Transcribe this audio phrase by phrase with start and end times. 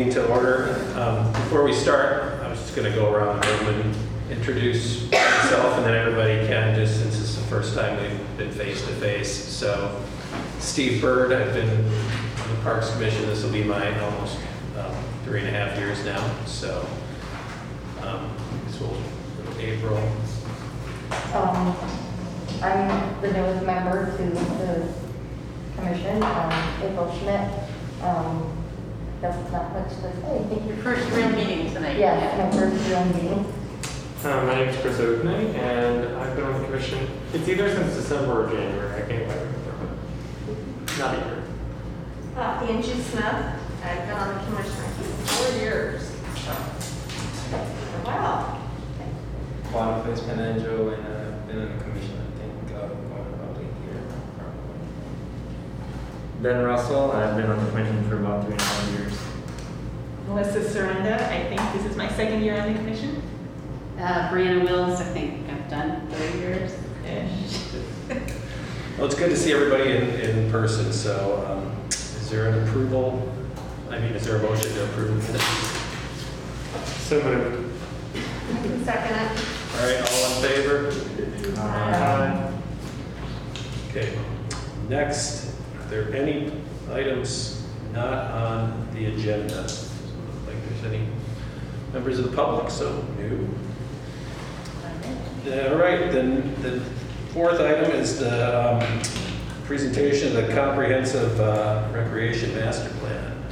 [0.00, 0.74] meeting to order.
[0.96, 5.10] Um, Before we start, I was just going to go around the room and introduce
[5.10, 8.92] myself, and then everybody can, just since it's the first time we've been face to
[8.94, 9.30] face.
[9.30, 10.00] So
[10.58, 14.38] Steve Bird, I've been on the Parks Commission, this will be my almost
[14.78, 14.94] um,
[15.24, 16.86] three and a half years now, so.
[18.02, 18.30] um,
[18.70, 18.96] So
[19.58, 19.98] April,
[21.34, 21.76] Um,
[22.62, 24.88] I'm the newest member to the
[25.76, 27.50] commission, um, April Schmidt.
[28.02, 28.49] Um,
[29.20, 30.66] That's not much to say.
[30.66, 31.98] Your first real meeting tonight.
[31.98, 33.52] Yes, my first real meeting.
[34.24, 37.94] Uh, my name is Chris Odinet, and I've been on the commission, it's either since
[37.94, 39.72] December or January, I can't quite remember,
[40.86, 41.42] but not a year.
[42.36, 46.12] Uh, Angie Smith, I've been on the commission for four years.
[48.04, 48.58] Wow.
[49.72, 53.60] Boniface Penanjo, and uh, I've been on the commission, I think, uh, going about a
[53.60, 54.80] year now, probably.
[56.42, 59.09] Ben Russell, I've been on the commission for about three and a half years.
[60.30, 63.20] Melissa Sorenda, I think this is my second year on the commission.
[63.98, 66.72] Uh, Brianna Wills, I think I've done 30 years.
[68.96, 73.28] well, it's good to see everybody in, in person, so um, is there an approval?
[73.90, 77.00] I mean, is there a motion to approve the minutes?
[77.08, 77.74] So moved.
[78.84, 79.44] Second it.
[79.74, 81.60] All right, all in favor?
[81.60, 82.46] Uh,
[83.90, 84.16] Okay,
[84.88, 86.52] next, are there any
[86.92, 89.68] items not on the agenda?
[90.82, 91.06] Doesn't look Like there's any
[91.92, 93.48] members of the public, so new.
[95.46, 96.80] All right, then the
[97.32, 99.02] fourth item is the um,
[99.64, 103.42] presentation of the comprehensive uh, recreation master plan.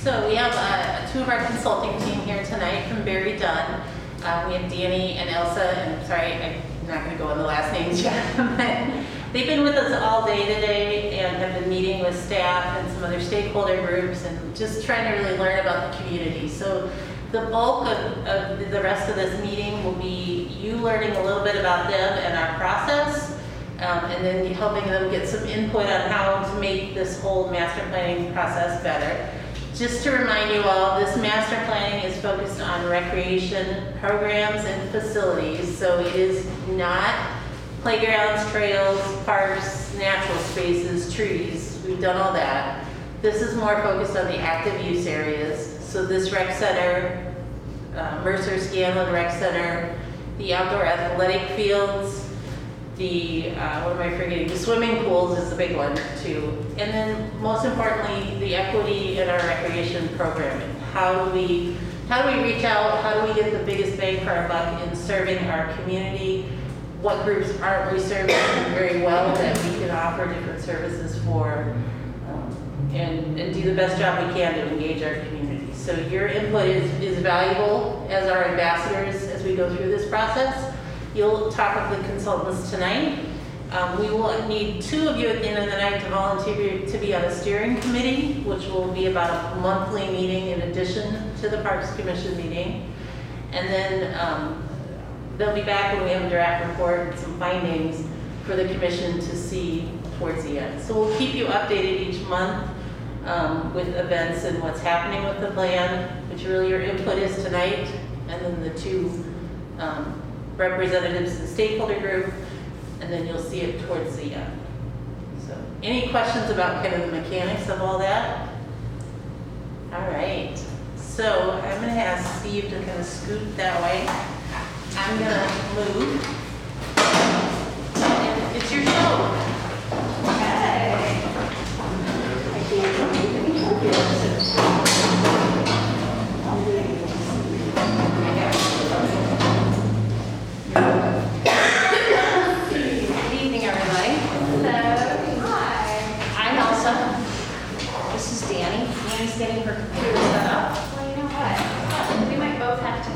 [0.00, 3.84] So we have uh, two of our consulting team here tonight from BerryDunn.
[4.24, 7.38] Uh, We have Danny and Elsa, and I'm sorry, I'm not going to go on
[7.38, 8.36] the last names yet.
[9.32, 13.04] They've been with us all day today and have been meeting with staff and some
[13.04, 16.48] other stakeholder groups and just trying to really learn about the community.
[16.48, 16.92] So
[17.30, 21.42] the bulk of, of the rest of this meeting will be you learning a little
[21.42, 23.32] bit about them and our process,
[23.78, 27.88] um, and then helping them get some input on how to make this whole master
[27.88, 29.32] planning process better.
[29.74, 35.74] Just to remind you all, this master planning is focused on recreation programs and facilities,
[35.74, 37.41] so it is not
[37.82, 41.82] playgrounds, trails, parks, natural spaces, trees.
[41.84, 42.86] We've done all that.
[43.22, 45.80] This is more focused on the active use areas.
[45.82, 47.34] So this rec center,
[47.96, 49.98] uh, Mercer Scanlon Rec Center,
[50.38, 52.28] the outdoor athletic fields,
[52.96, 56.56] the, uh, what am I forgetting, the swimming pools is the big one too.
[56.78, 60.70] And then most importantly, the equity in our recreation programming.
[60.92, 61.76] How do we,
[62.08, 64.86] how do we reach out, how do we get the biggest bang for our buck
[64.86, 66.46] in serving our community?
[67.02, 68.36] What groups aren't we serving
[68.74, 71.74] very well that we can offer different services for?
[72.28, 72.56] um,
[72.94, 75.72] And, and do the best job we can to engage our community.
[75.74, 80.72] So your input is, is valuable as our ambassadors as we go through this process.
[81.12, 83.18] You'll talk with the consultants tonight.
[83.72, 86.86] Um, we will need two of you at the end of the night to volunteer
[86.86, 91.34] to be on a steering committee, which will be about a monthly meeting in addition
[91.40, 92.92] to the Parks Commission meeting.
[93.50, 94.68] And then, um,
[95.38, 98.06] they'll be back when we have a draft report and some findings
[98.44, 99.88] for the commission to see
[100.18, 100.80] towards the end.
[100.80, 102.68] So we'll keep you updated each month,
[103.24, 107.88] um, with events and what's happening with the plan, which really your input is tonight,
[108.28, 109.24] and then the two,
[109.78, 110.20] um,
[110.56, 112.32] representatives of the stakeholder group,
[113.00, 114.60] and then you'll see it towards the end.
[115.46, 118.48] So, any questions about kind of the mechanics of all that?
[119.92, 120.54] All right,
[120.96, 124.06] so I'm gonna ask Steve to kind of scoot that way.
[124.94, 126.26] I'm gonna move.
[127.96, 129.38] And it's your show.
[143.22, 144.12] Good evening, everybody.
[144.60, 144.72] So
[145.46, 145.76] hi.
[146.36, 146.92] I'm Elsa.
[148.12, 148.86] This is Danny.
[149.08, 150.94] Danny's getting her computer set up.
[150.96, 152.28] Well, you know what?
[152.28, 153.10] We might both have to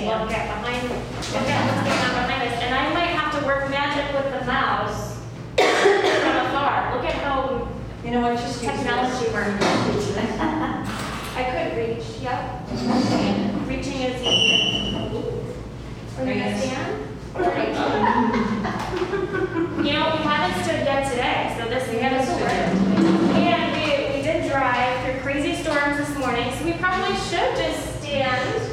[0.00, 2.62] look at behind, look at what's going on behind us.
[2.62, 5.18] And I might have to work magic with the mouse
[5.56, 6.96] from afar.
[6.96, 7.68] Look at how
[8.04, 8.80] You know what, just use this.
[8.80, 9.62] technology works.
[11.36, 12.40] I could reach, yep.
[13.68, 14.98] Reaching is easier.
[16.18, 17.08] Are you gonna stand?
[19.82, 22.52] You know, we haven't stood yet today, so this is a work.
[23.34, 28.00] And we, we did drive through crazy storms this morning, so we probably should just
[28.00, 28.71] stand.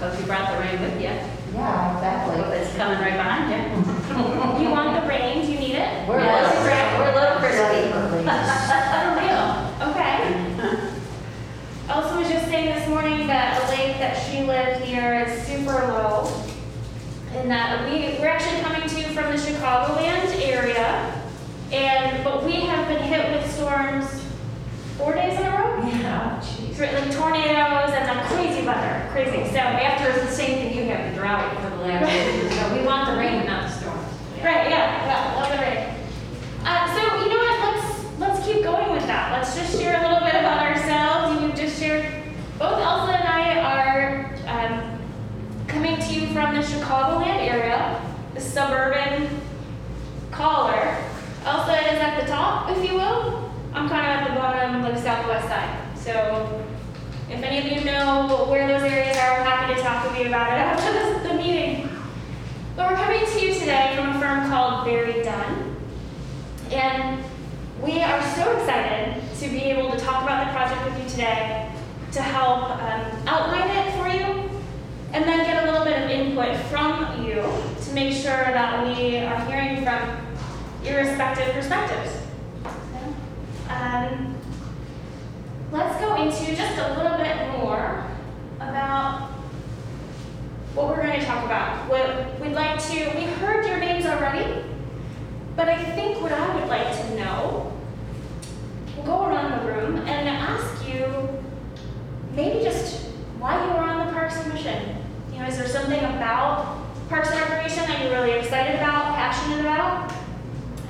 [0.00, 1.08] Hope if you brought the rain with you,
[1.54, 2.56] Yeah, exactly.
[2.58, 4.64] it's coming right behind you.
[4.64, 6.08] You want the rain, do you need it?
[6.08, 6.98] We're a little Yes.
[6.98, 7.92] we're a little crispy.
[7.92, 11.00] Oh, real, okay.
[11.88, 15.72] Elsa was just saying this morning that the lake that she lived near is super
[15.72, 16.32] low.
[17.34, 21.22] And that we, we're actually coming to you from the Chicagoland area.
[21.72, 24.06] And, but we have been hit with storms
[24.98, 25.38] four days
[26.80, 29.50] like tornadoes and then crazy weather, crazy.
[29.52, 32.74] So after it's the same thing you have, the drought for the last year, so
[32.74, 33.98] we want the rain, and not the storm.
[34.42, 35.94] Right, yeah, well, love the rain.
[36.64, 39.30] Uh, so, you know what, let's, let's keep going with that.
[39.30, 41.42] Let's just share a little bit about ourselves.
[41.42, 42.10] You've just shared,
[42.58, 44.98] both Elsa and I are, um,
[45.68, 48.00] coming to you from the Chicagoland area,
[48.32, 49.28] the suburban
[50.30, 50.96] caller.
[51.44, 53.52] Elsa is at the top, if you will.
[53.74, 55.76] I'm kind of at the bottom, like southwest side.
[55.98, 56.64] So,
[57.30, 60.26] if any of you know where those areas are, I'm happy to talk with you
[60.26, 61.88] about it after this, the meeting.
[62.74, 65.76] But we're coming to you today from a firm called BerryDunn.
[66.72, 67.24] And
[67.80, 71.72] we are so excited to be able to talk about the project with you today,
[72.12, 74.50] to help um, outline it for you,
[75.12, 77.42] and then get a little bit of input from you
[77.84, 80.26] to make sure that we are hearing from
[80.84, 82.16] your respective perspectives.
[83.68, 84.39] Um,
[85.72, 88.04] let's go into just a little bit more
[88.56, 89.30] about
[90.74, 91.88] what we're going to talk about.
[91.88, 94.64] What we'd like to, we heard your names already,
[95.54, 97.72] but I think what I would like to know,
[98.96, 101.28] we'll go around the room and ask you
[102.34, 103.06] maybe just
[103.38, 104.96] why you were on the Parks Commission.
[105.32, 109.60] You know, is there something about Parks and Recreation that you're really excited about, passionate
[109.60, 110.12] about?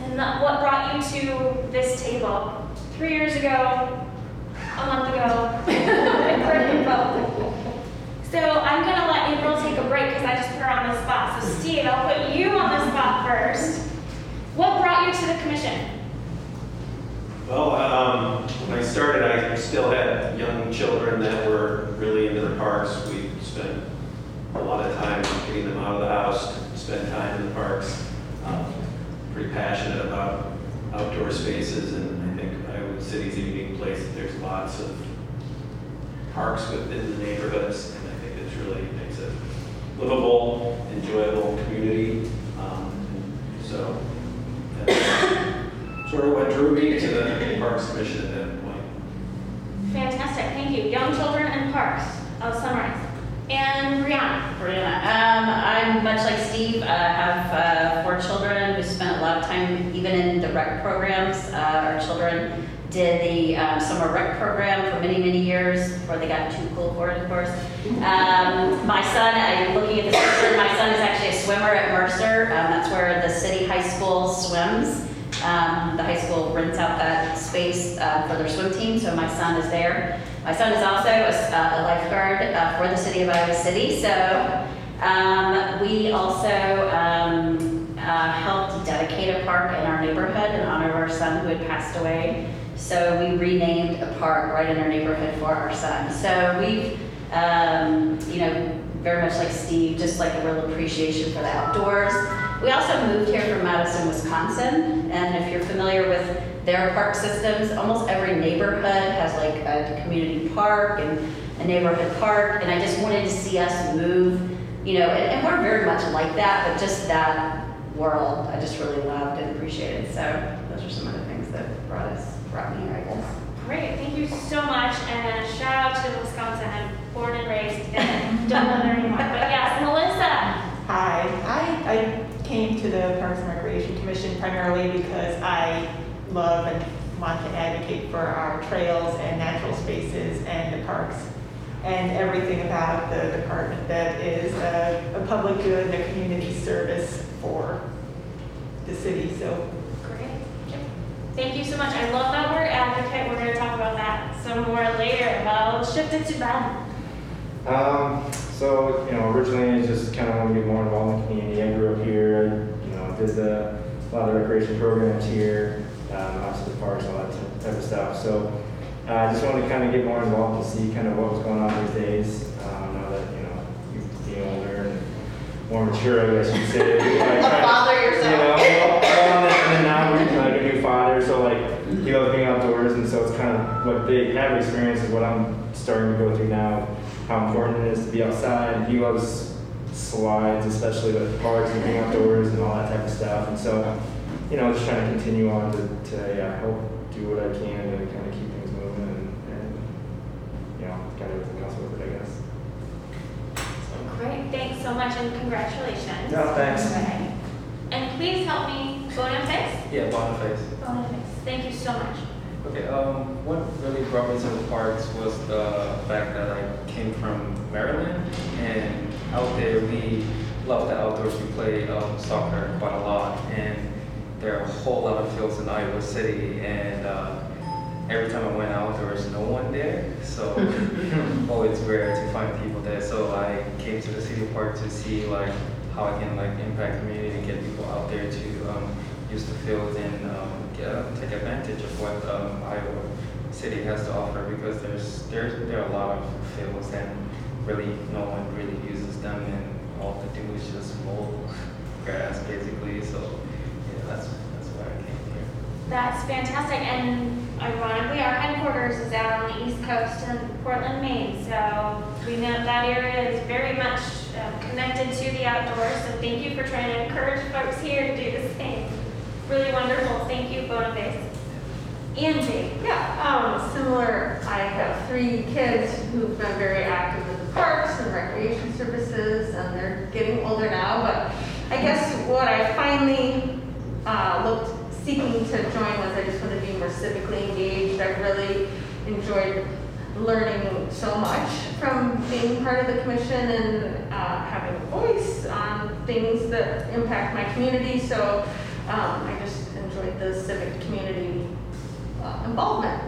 [0.05, 2.67] And what brought you to this table?
[2.97, 4.00] Three years ago,
[4.83, 5.27] a month ago.
[8.31, 11.03] So I'm gonna let April take a break because I just put her on the
[11.03, 11.43] spot.
[11.43, 13.89] So Steve, I'll put you on the spot first.
[14.55, 15.89] What brought you to the commission?
[17.49, 22.55] Well, um, when I started, I still had young children that were really into the
[22.57, 23.05] parks.
[23.09, 23.83] We spent
[24.55, 27.55] a lot of time getting them out of the house, to spend time in the
[27.55, 28.07] parks.
[28.47, 28.73] Um,
[29.35, 30.53] Pretty passionate about
[30.93, 32.10] outdoor spaces, and
[33.11, 34.07] City's a unique place.
[34.15, 34.97] There's lots of
[36.33, 39.33] parks within the neighborhoods, and I think it's really makes it
[39.99, 42.31] livable, enjoyable community.
[42.57, 42.93] Um,
[43.65, 43.99] So
[44.87, 48.83] that's sort of what drew me to the Parks Commission at that point.
[49.93, 50.85] Fantastic, thank you.
[50.85, 52.05] Young children and parks.
[52.41, 52.97] I'll summarize.
[53.49, 54.57] And Brianna.
[54.61, 54.99] Brianna.
[54.99, 58.77] Um, I'm much like Steve, uh, have uh, four children.
[58.77, 61.37] We spent a lot of time even in the rec programs.
[61.53, 66.29] Uh, our children did the um, summer rec program for many, many years before they
[66.29, 67.51] got too cool for it, of course.
[68.03, 71.93] Um, my son, I'm looking at this picture, my son is actually a swimmer at
[71.93, 72.47] Mercer.
[72.47, 75.07] Um, that's where the city high school swims.
[75.45, 79.29] Um, the high school rents out that space uh, for their swim team, so my
[79.37, 80.21] son is there.
[80.45, 84.01] My son is also a, uh, a lifeguard uh, for the city of Iowa City,
[84.03, 84.69] so
[85.01, 90.97] um, we also um, uh, helped dedicate a park in our neighborhood in honor of
[90.97, 92.53] our son who had passed away.
[92.81, 96.11] So we renamed a park right in our neighborhood for our son.
[96.11, 96.99] So we've,
[97.33, 102.13] um, you know, very much like Steve, just like a real appreciation for the outdoors.
[102.63, 107.71] We also moved here from Madison, Wisconsin, and if you're familiar with their park systems,
[107.73, 111.19] almost every neighborhood has like a community park and
[111.61, 114.41] a neighborhood park, and I just wanted to see us move,
[114.85, 117.67] you know, and, and we're very much like that, but just that
[117.97, 120.13] world, I just really loved and appreciated.
[120.13, 123.37] So those are some of the things that brought us, brought me here, I guess.
[123.67, 124.99] Great, thank you so much.
[125.03, 126.69] And a shout out to Wisconsin.
[126.69, 129.19] I'm born and raised and don't live there anymore.
[129.19, 130.71] But yes, Melissa.
[130.87, 135.89] Hi, I, I came to the Parks and Recreation Commission primarily because I
[136.31, 141.17] love and want to advocate for our trails and natural spaces and the parks
[141.85, 147.25] and everything about the department that is a, a public good and a community service
[147.41, 147.81] for
[148.87, 149.80] the city, so Great.
[151.41, 151.95] Thank you so much.
[151.95, 153.27] I love that word advocate.
[153.27, 155.41] We're going to talk about that some more later.
[155.43, 156.85] But I'll shift it to Ben.
[157.67, 161.21] Um, so, you know, originally I just kind of wanted to get more involved in
[161.23, 161.63] the community.
[161.63, 166.43] I grew up here, you know, did the, a lot of recreation programs here, um,
[166.43, 167.33] obviously the parks, all that
[167.63, 168.23] type of stuff.
[168.23, 168.63] So,
[169.09, 171.33] uh, I just wanted to kind of get more involved and see kind of what
[171.33, 172.45] was going on these days.
[172.65, 176.99] Um, now that, you know, you being older and more mature, I guess you'd say.
[177.19, 180.60] Like, trying- father you know, well, well, and then now we're like
[181.23, 184.61] a so like he loves being outdoors, and so it's kind of what they have
[184.61, 186.87] experienced is what I'm starting to go through now.
[187.29, 188.89] How important it is to be outside.
[188.89, 189.51] He loves
[189.93, 193.49] slides, especially with parks and being outdoors and all that type of stuff.
[193.49, 194.01] And so,
[194.51, 196.81] you know, just trying to continue on to, to yeah, help
[197.13, 201.33] do what I can to kind of keep things moving and, and you know, kind
[201.33, 202.31] of everything else with it, I guess.
[204.19, 204.51] Great.
[204.51, 206.33] thanks so much and congratulations.
[206.33, 206.91] No, thanks.
[206.91, 207.33] Okay.
[207.91, 209.93] And please help me, Boniface?
[209.93, 210.61] Yeah, Boniface.
[210.81, 212.17] Boniface, thank you so much.
[212.67, 217.13] Okay, um, what really brought me to the parks was the fact that I came
[217.15, 218.23] from Maryland,
[218.59, 220.25] and out there we
[220.67, 221.41] love the outdoors.
[221.41, 223.93] We play um, soccer quite a lot, and
[224.41, 227.43] there are a whole lot of fields in Iowa City, and uh,
[228.11, 230.13] every time I went out, there was no one there.
[230.23, 230.55] So,
[231.51, 233.01] oh, it's rare to find people there.
[233.01, 235.53] So I came to the city park to see like
[235.95, 238.95] how I can like impact the community and get people out there to um,
[239.31, 243.03] use the field and um, get, take advantage of what um, Iowa
[243.53, 247.31] City has to offer because there's there's there are a lot of fields and
[247.67, 251.29] really no one really uses them and all they do is just mow
[252.05, 253.05] grass basically.
[253.05, 255.45] So yeah, that's that's why I came here.
[255.89, 261.45] That's fantastic, and ironically, our headquarters is out on the East Coast in Portland, Maine,
[261.45, 264.01] so we know that area is very much
[264.37, 268.17] um, connected to the outdoors, so thank you for trying to encourage folks here to
[268.17, 268.89] do the same.
[269.49, 271.27] Really wonderful, thank you, Boniface.
[272.17, 272.71] Angie?
[272.83, 278.13] Yeah, um, similar, I have three kids who've been very active in the parks and
[278.13, 281.33] recreation services, and they're getting older now, but
[281.77, 283.61] I guess what I finally,
[284.07, 288.01] uh, looked, seeking to join was I just want to be more civically engaged.
[288.01, 288.69] I've really
[289.07, 289.67] enjoyed
[290.25, 291.49] learning so much
[291.79, 297.35] from being part of the commission and, uh, having a voice on things that impact
[297.35, 298.45] my community, so,
[298.89, 301.47] um, I just enjoyed the civic community
[302.23, 303.03] uh, involvement.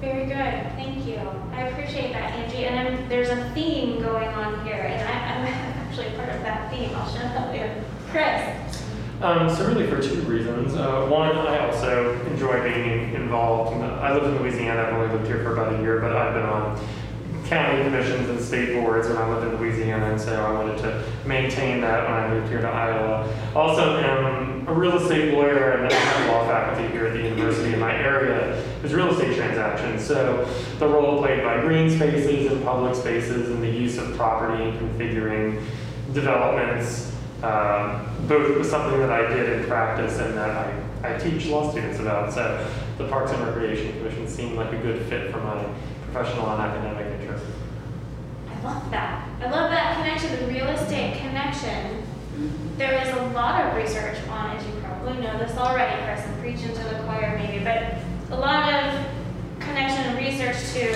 [0.00, 1.20] Very good, thank you.
[1.52, 5.46] I appreciate that, Angie, and then there's a theme going on here, and I, I'm
[5.86, 7.70] actually part of that theme, I'll show you.
[8.10, 8.81] Chris?
[9.22, 10.74] Um, so really for two reasons.
[10.74, 13.80] Uh, one, I also enjoy being involved.
[13.80, 14.82] I live in Louisiana.
[14.82, 16.76] I've only lived here for about a year, but I've been on
[17.46, 21.04] county commissions and state boards when I lived in Louisiana, and so I wanted to
[21.24, 23.32] maintain that when I moved here to Iowa.
[23.54, 27.74] Also, I'm a real estate lawyer and I'm a law faculty here at the university
[27.74, 30.04] in my area is real estate transactions.
[30.04, 34.64] So the role played by green spaces and public spaces and the use of property
[34.64, 35.64] and configuring
[36.12, 37.11] developments
[37.42, 40.50] um, both was something that I did in practice and that
[41.04, 42.32] I, I teach law students about.
[42.32, 42.66] So
[42.98, 45.64] the Parks and Recreation Commission seemed like a good fit for my
[46.04, 47.46] professional and academic interests.
[48.48, 49.28] I love that.
[49.40, 52.04] I love that connection, the real estate connection.
[52.76, 56.40] There is a lot of research on, as you probably know this already, Chris, I'm
[56.40, 57.96] preaching to the choir maybe, but
[58.30, 59.04] a lot of
[59.58, 60.94] connection and research to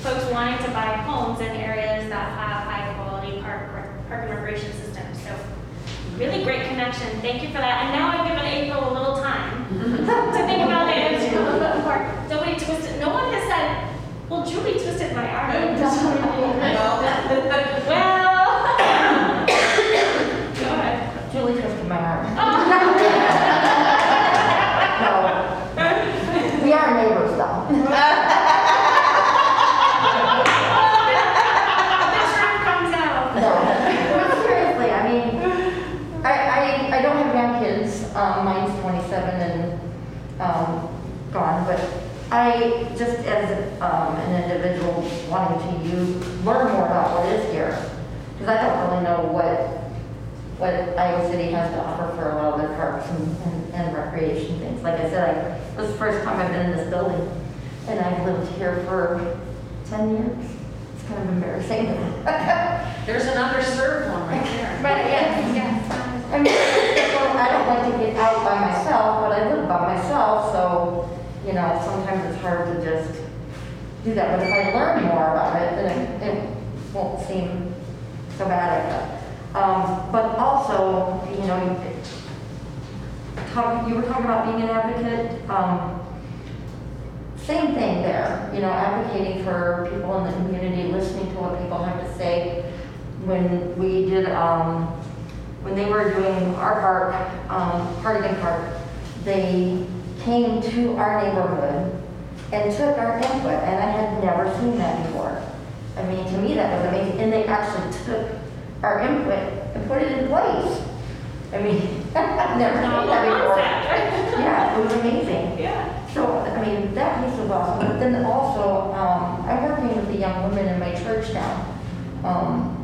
[0.00, 3.72] folks wanting to buy homes in areas that have high quality park,
[4.08, 4.87] park and recreation systems.
[6.18, 7.08] Really great connection.
[7.20, 7.84] Thank you for that.
[7.84, 11.38] And now I've given April a little time to think about it and to.
[12.28, 13.88] Nobody twisted, no one has said,
[14.28, 15.50] well, Julie twisted my arm.
[17.88, 18.52] Well.
[20.58, 21.32] Go ahead.
[21.32, 22.26] Julie twisted my arm.
[22.36, 22.66] Oh.
[25.00, 26.64] No.
[26.64, 27.66] We are neighbors though.
[27.70, 27.74] The
[32.34, 33.34] truth comes out.
[33.36, 33.50] No.
[34.18, 35.24] But seriously, I mean,
[36.24, 38.04] I, I, I don't have young kids.
[38.14, 39.80] Um, mine's 27 and,
[40.40, 40.88] um,
[41.32, 41.80] gone, but
[42.30, 45.96] I, just as, um, an individual wanting to
[46.44, 47.70] learn more about what is here.
[48.34, 49.58] Because I don't really know what,
[50.58, 53.94] what Iowa City has to offer for a lot of their parks and, and- and
[53.94, 54.82] recreation things.
[54.82, 57.30] Like I said, I, this is the first time I've been in this building,
[57.86, 59.38] and I've lived here for
[59.88, 60.46] 10 years.
[60.96, 61.86] It's kind of embarrassing.
[63.06, 64.78] There's an underserved one right there.
[64.82, 65.92] But yes, yes.
[66.32, 70.50] I mean, I don't like to get out by myself, but I live by myself,
[70.52, 73.20] so, you know, sometimes it's hard to just
[74.04, 74.38] do that.
[74.38, 76.56] But if I learn more about it, then it, it
[76.92, 77.74] won't seem
[78.36, 79.24] so bad, I guess.
[79.54, 86.00] Um, but also, you know, you talk, you were talking about being an advocate, um,
[87.36, 91.82] same thing there, you know, advocating for people in the community, listening to what people
[91.82, 92.72] have to say.
[93.24, 94.86] When we did, um,
[95.62, 97.14] when they were doing our park,
[97.50, 98.76] um, Hardigan Park,
[99.24, 99.84] they
[100.20, 101.97] came to our neighborhood
[102.52, 105.42] and took our input, and I had never seen that before.
[105.96, 108.30] I mean, to me, that was amazing, and they actually took
[108.82, 110.82] our input and put it in place.
[111.52, 113.58] I mean, I've never seen that before.
[114.38, 115.58] Yeah, it was amazing.
[115.58, 116.06] Yeah.
[116.14, 120.16] So, I mean, that piece was awesome, but then also, um, I'm working with the
[120.16, 121.74] young women in my church now.
[122.22, 122.78] Um,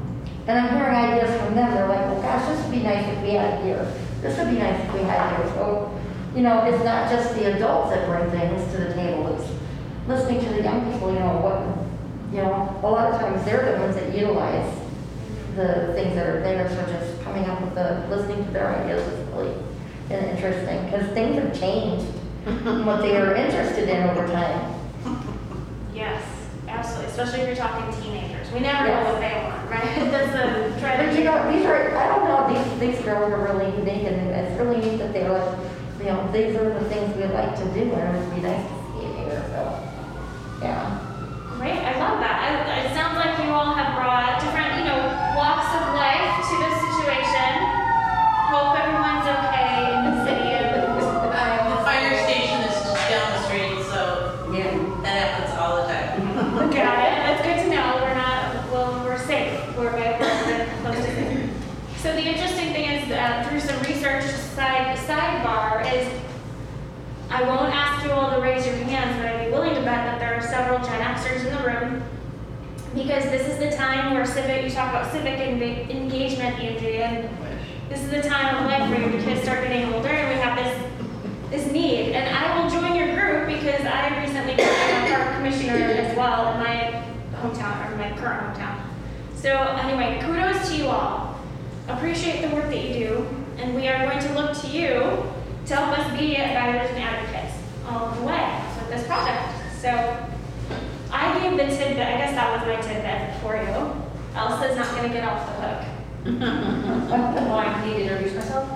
[0.46, 3.22] and I'm hearing ideas from them, they're like, well, gosh, this would be nice if
[3.22, 3.92] we had it here.
[4.20, 5.54] This would be nice if we had it here.
[5.54, 6.00] So,
[6.34, 9.48] you know, it's not just the adults that bring things to the table, it's
[10.06, 13.72] listening to the young people, you know, what, you know, a lot of times they're
[13.72, 14.72] the ones that utilize
[15.56, 19.06] the things that are there, so just coming up with the, listening to their ideas
[19.06, 19.54] is really
[20.08, 22.06] been interesting, because things have changed,
[22.44, 24.74] from what they are interested in over time.
[25.94, 26.22] Yes,
[26.68, 28.50] absolutely, especially if you're talking teenagers.
[28.52, 30.10] We never know what they want, right?
[30.10, 33.54] That's the try But you know, these are, I don't know, these, these girls are
[33.54, 35.58] really unique, and it's really neat that they're like,
[36.00, 38.62] you know, these are the things we like to do, and it would be nice
[38.66, 39.88] to see it here, so,
[40.64, 40.98] yeah.
[41.60, 42.36] Great, I love that.
[42.40, 45.00] I, it sounds like you all have brought different, you know,
[45.36, 47.48] walks of life to this situation.
[48.50, 50.64] Hope everyone's okay in the city of.
[50.84, 54.00] Um, the fire station is just down the street, so
[54.52, 54.72] Yeah.
[55.04, 56.70] that happens all the time.
[56.74, 57.14] Got it.
[57.22, 58.00] That's good to know.
[58.02, 59.52] We're not, well, we're safe.
[59.76, 61.50] We're very close to, close to safe.
[62.02, 64.24] So the interesting thing is, uh, through some research
[64.56, 66.04] side, sidebar is,
[67.30, 70.04] I won't ask you all to raise your hands, but I'd be willing to bet
[70.04, 72.02] that there are several Gen Xers in the room.
[72.94, 77.06] Because this is the time where civic, you talk about civic enga- engagement, Andrea.
[77.06, 80.40] and this is the time of life where your kids start getting older and we
[80.40, 80.90] have this
[81.50, 82.12] this need.
[82.12, 86.54] And I will join your group because I recently became a park commissioner as well
[86.54, 87.02] in my
[87.34, 88.80] hometown, or my current hometown.
[89.34, 91.40] So anyway, kudos to you all.
[91.88, 93.26] Appreciate the work that you do,
[93.58, 95.00] and we are going to look to you
[95.66, 97.54] to help us be advisors and advocates
[97.88, 99.42] all the way with this project.
[99.80, 100.33] So
[101.14, 104.02] I gave the tidbit, I guess that was my tidbit for you.
[104.34, 105.84] Elsa's not gonna get off the hook.
[107.46, 108.68] Oh, I need to introduce myself.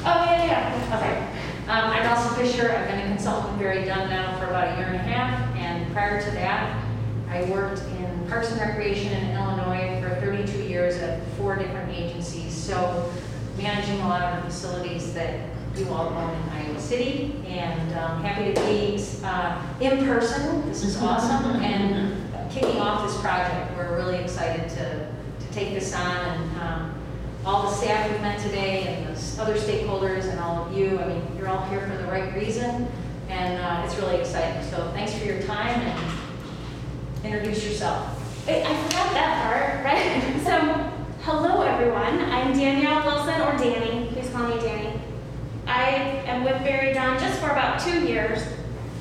[0.00, 1.36] Oh, yeah, yeah, Okay.
[1.70, 2.70] Um, I'm Elsa Fisher.
[2.70, 5.90] I've been a consultant with BerryDunn now for about a year and a half, and
[5.92, 6.84] prior to that,
[7.30, 12.52] I worked in Parks and Recreation in Illinois for 32 years at four different agencies,
[12.52, 13.10] so
[13.56, 15.40] managing a lot of the facilities that
[15.78, 20.66] you all own in Iowa City, and um, happy to be uh, in person.
[20.68, 22.16] This is awesome, and
[22.50, 23.76] kicking off this project.
[23.76, 25.08] We're really excited to,
[25.46, 26.94] to take this on, and um,
[27.44, 31.08] all the staff we met today and the other stakeholders and all of you, I
[31.08, 32.88] mean, you're all here for the right reason,
[33.28, 34.68] and uh, it's really exciting.
[34.70, 38.08] So thanks for your time and introduce yourself.
[38.48, 40.22] I I forgot that part, right?
[40.46, 40.52] So,
[41.22, 42.20] hello everyone.
[42.30, 44.06] I'm Danielle Wilson, or Danny.
[44.12, 45.00] Please call me Danny.
[45.86, 45.90] I
[46.26, 48.42] am with BerryDunn just for about two years.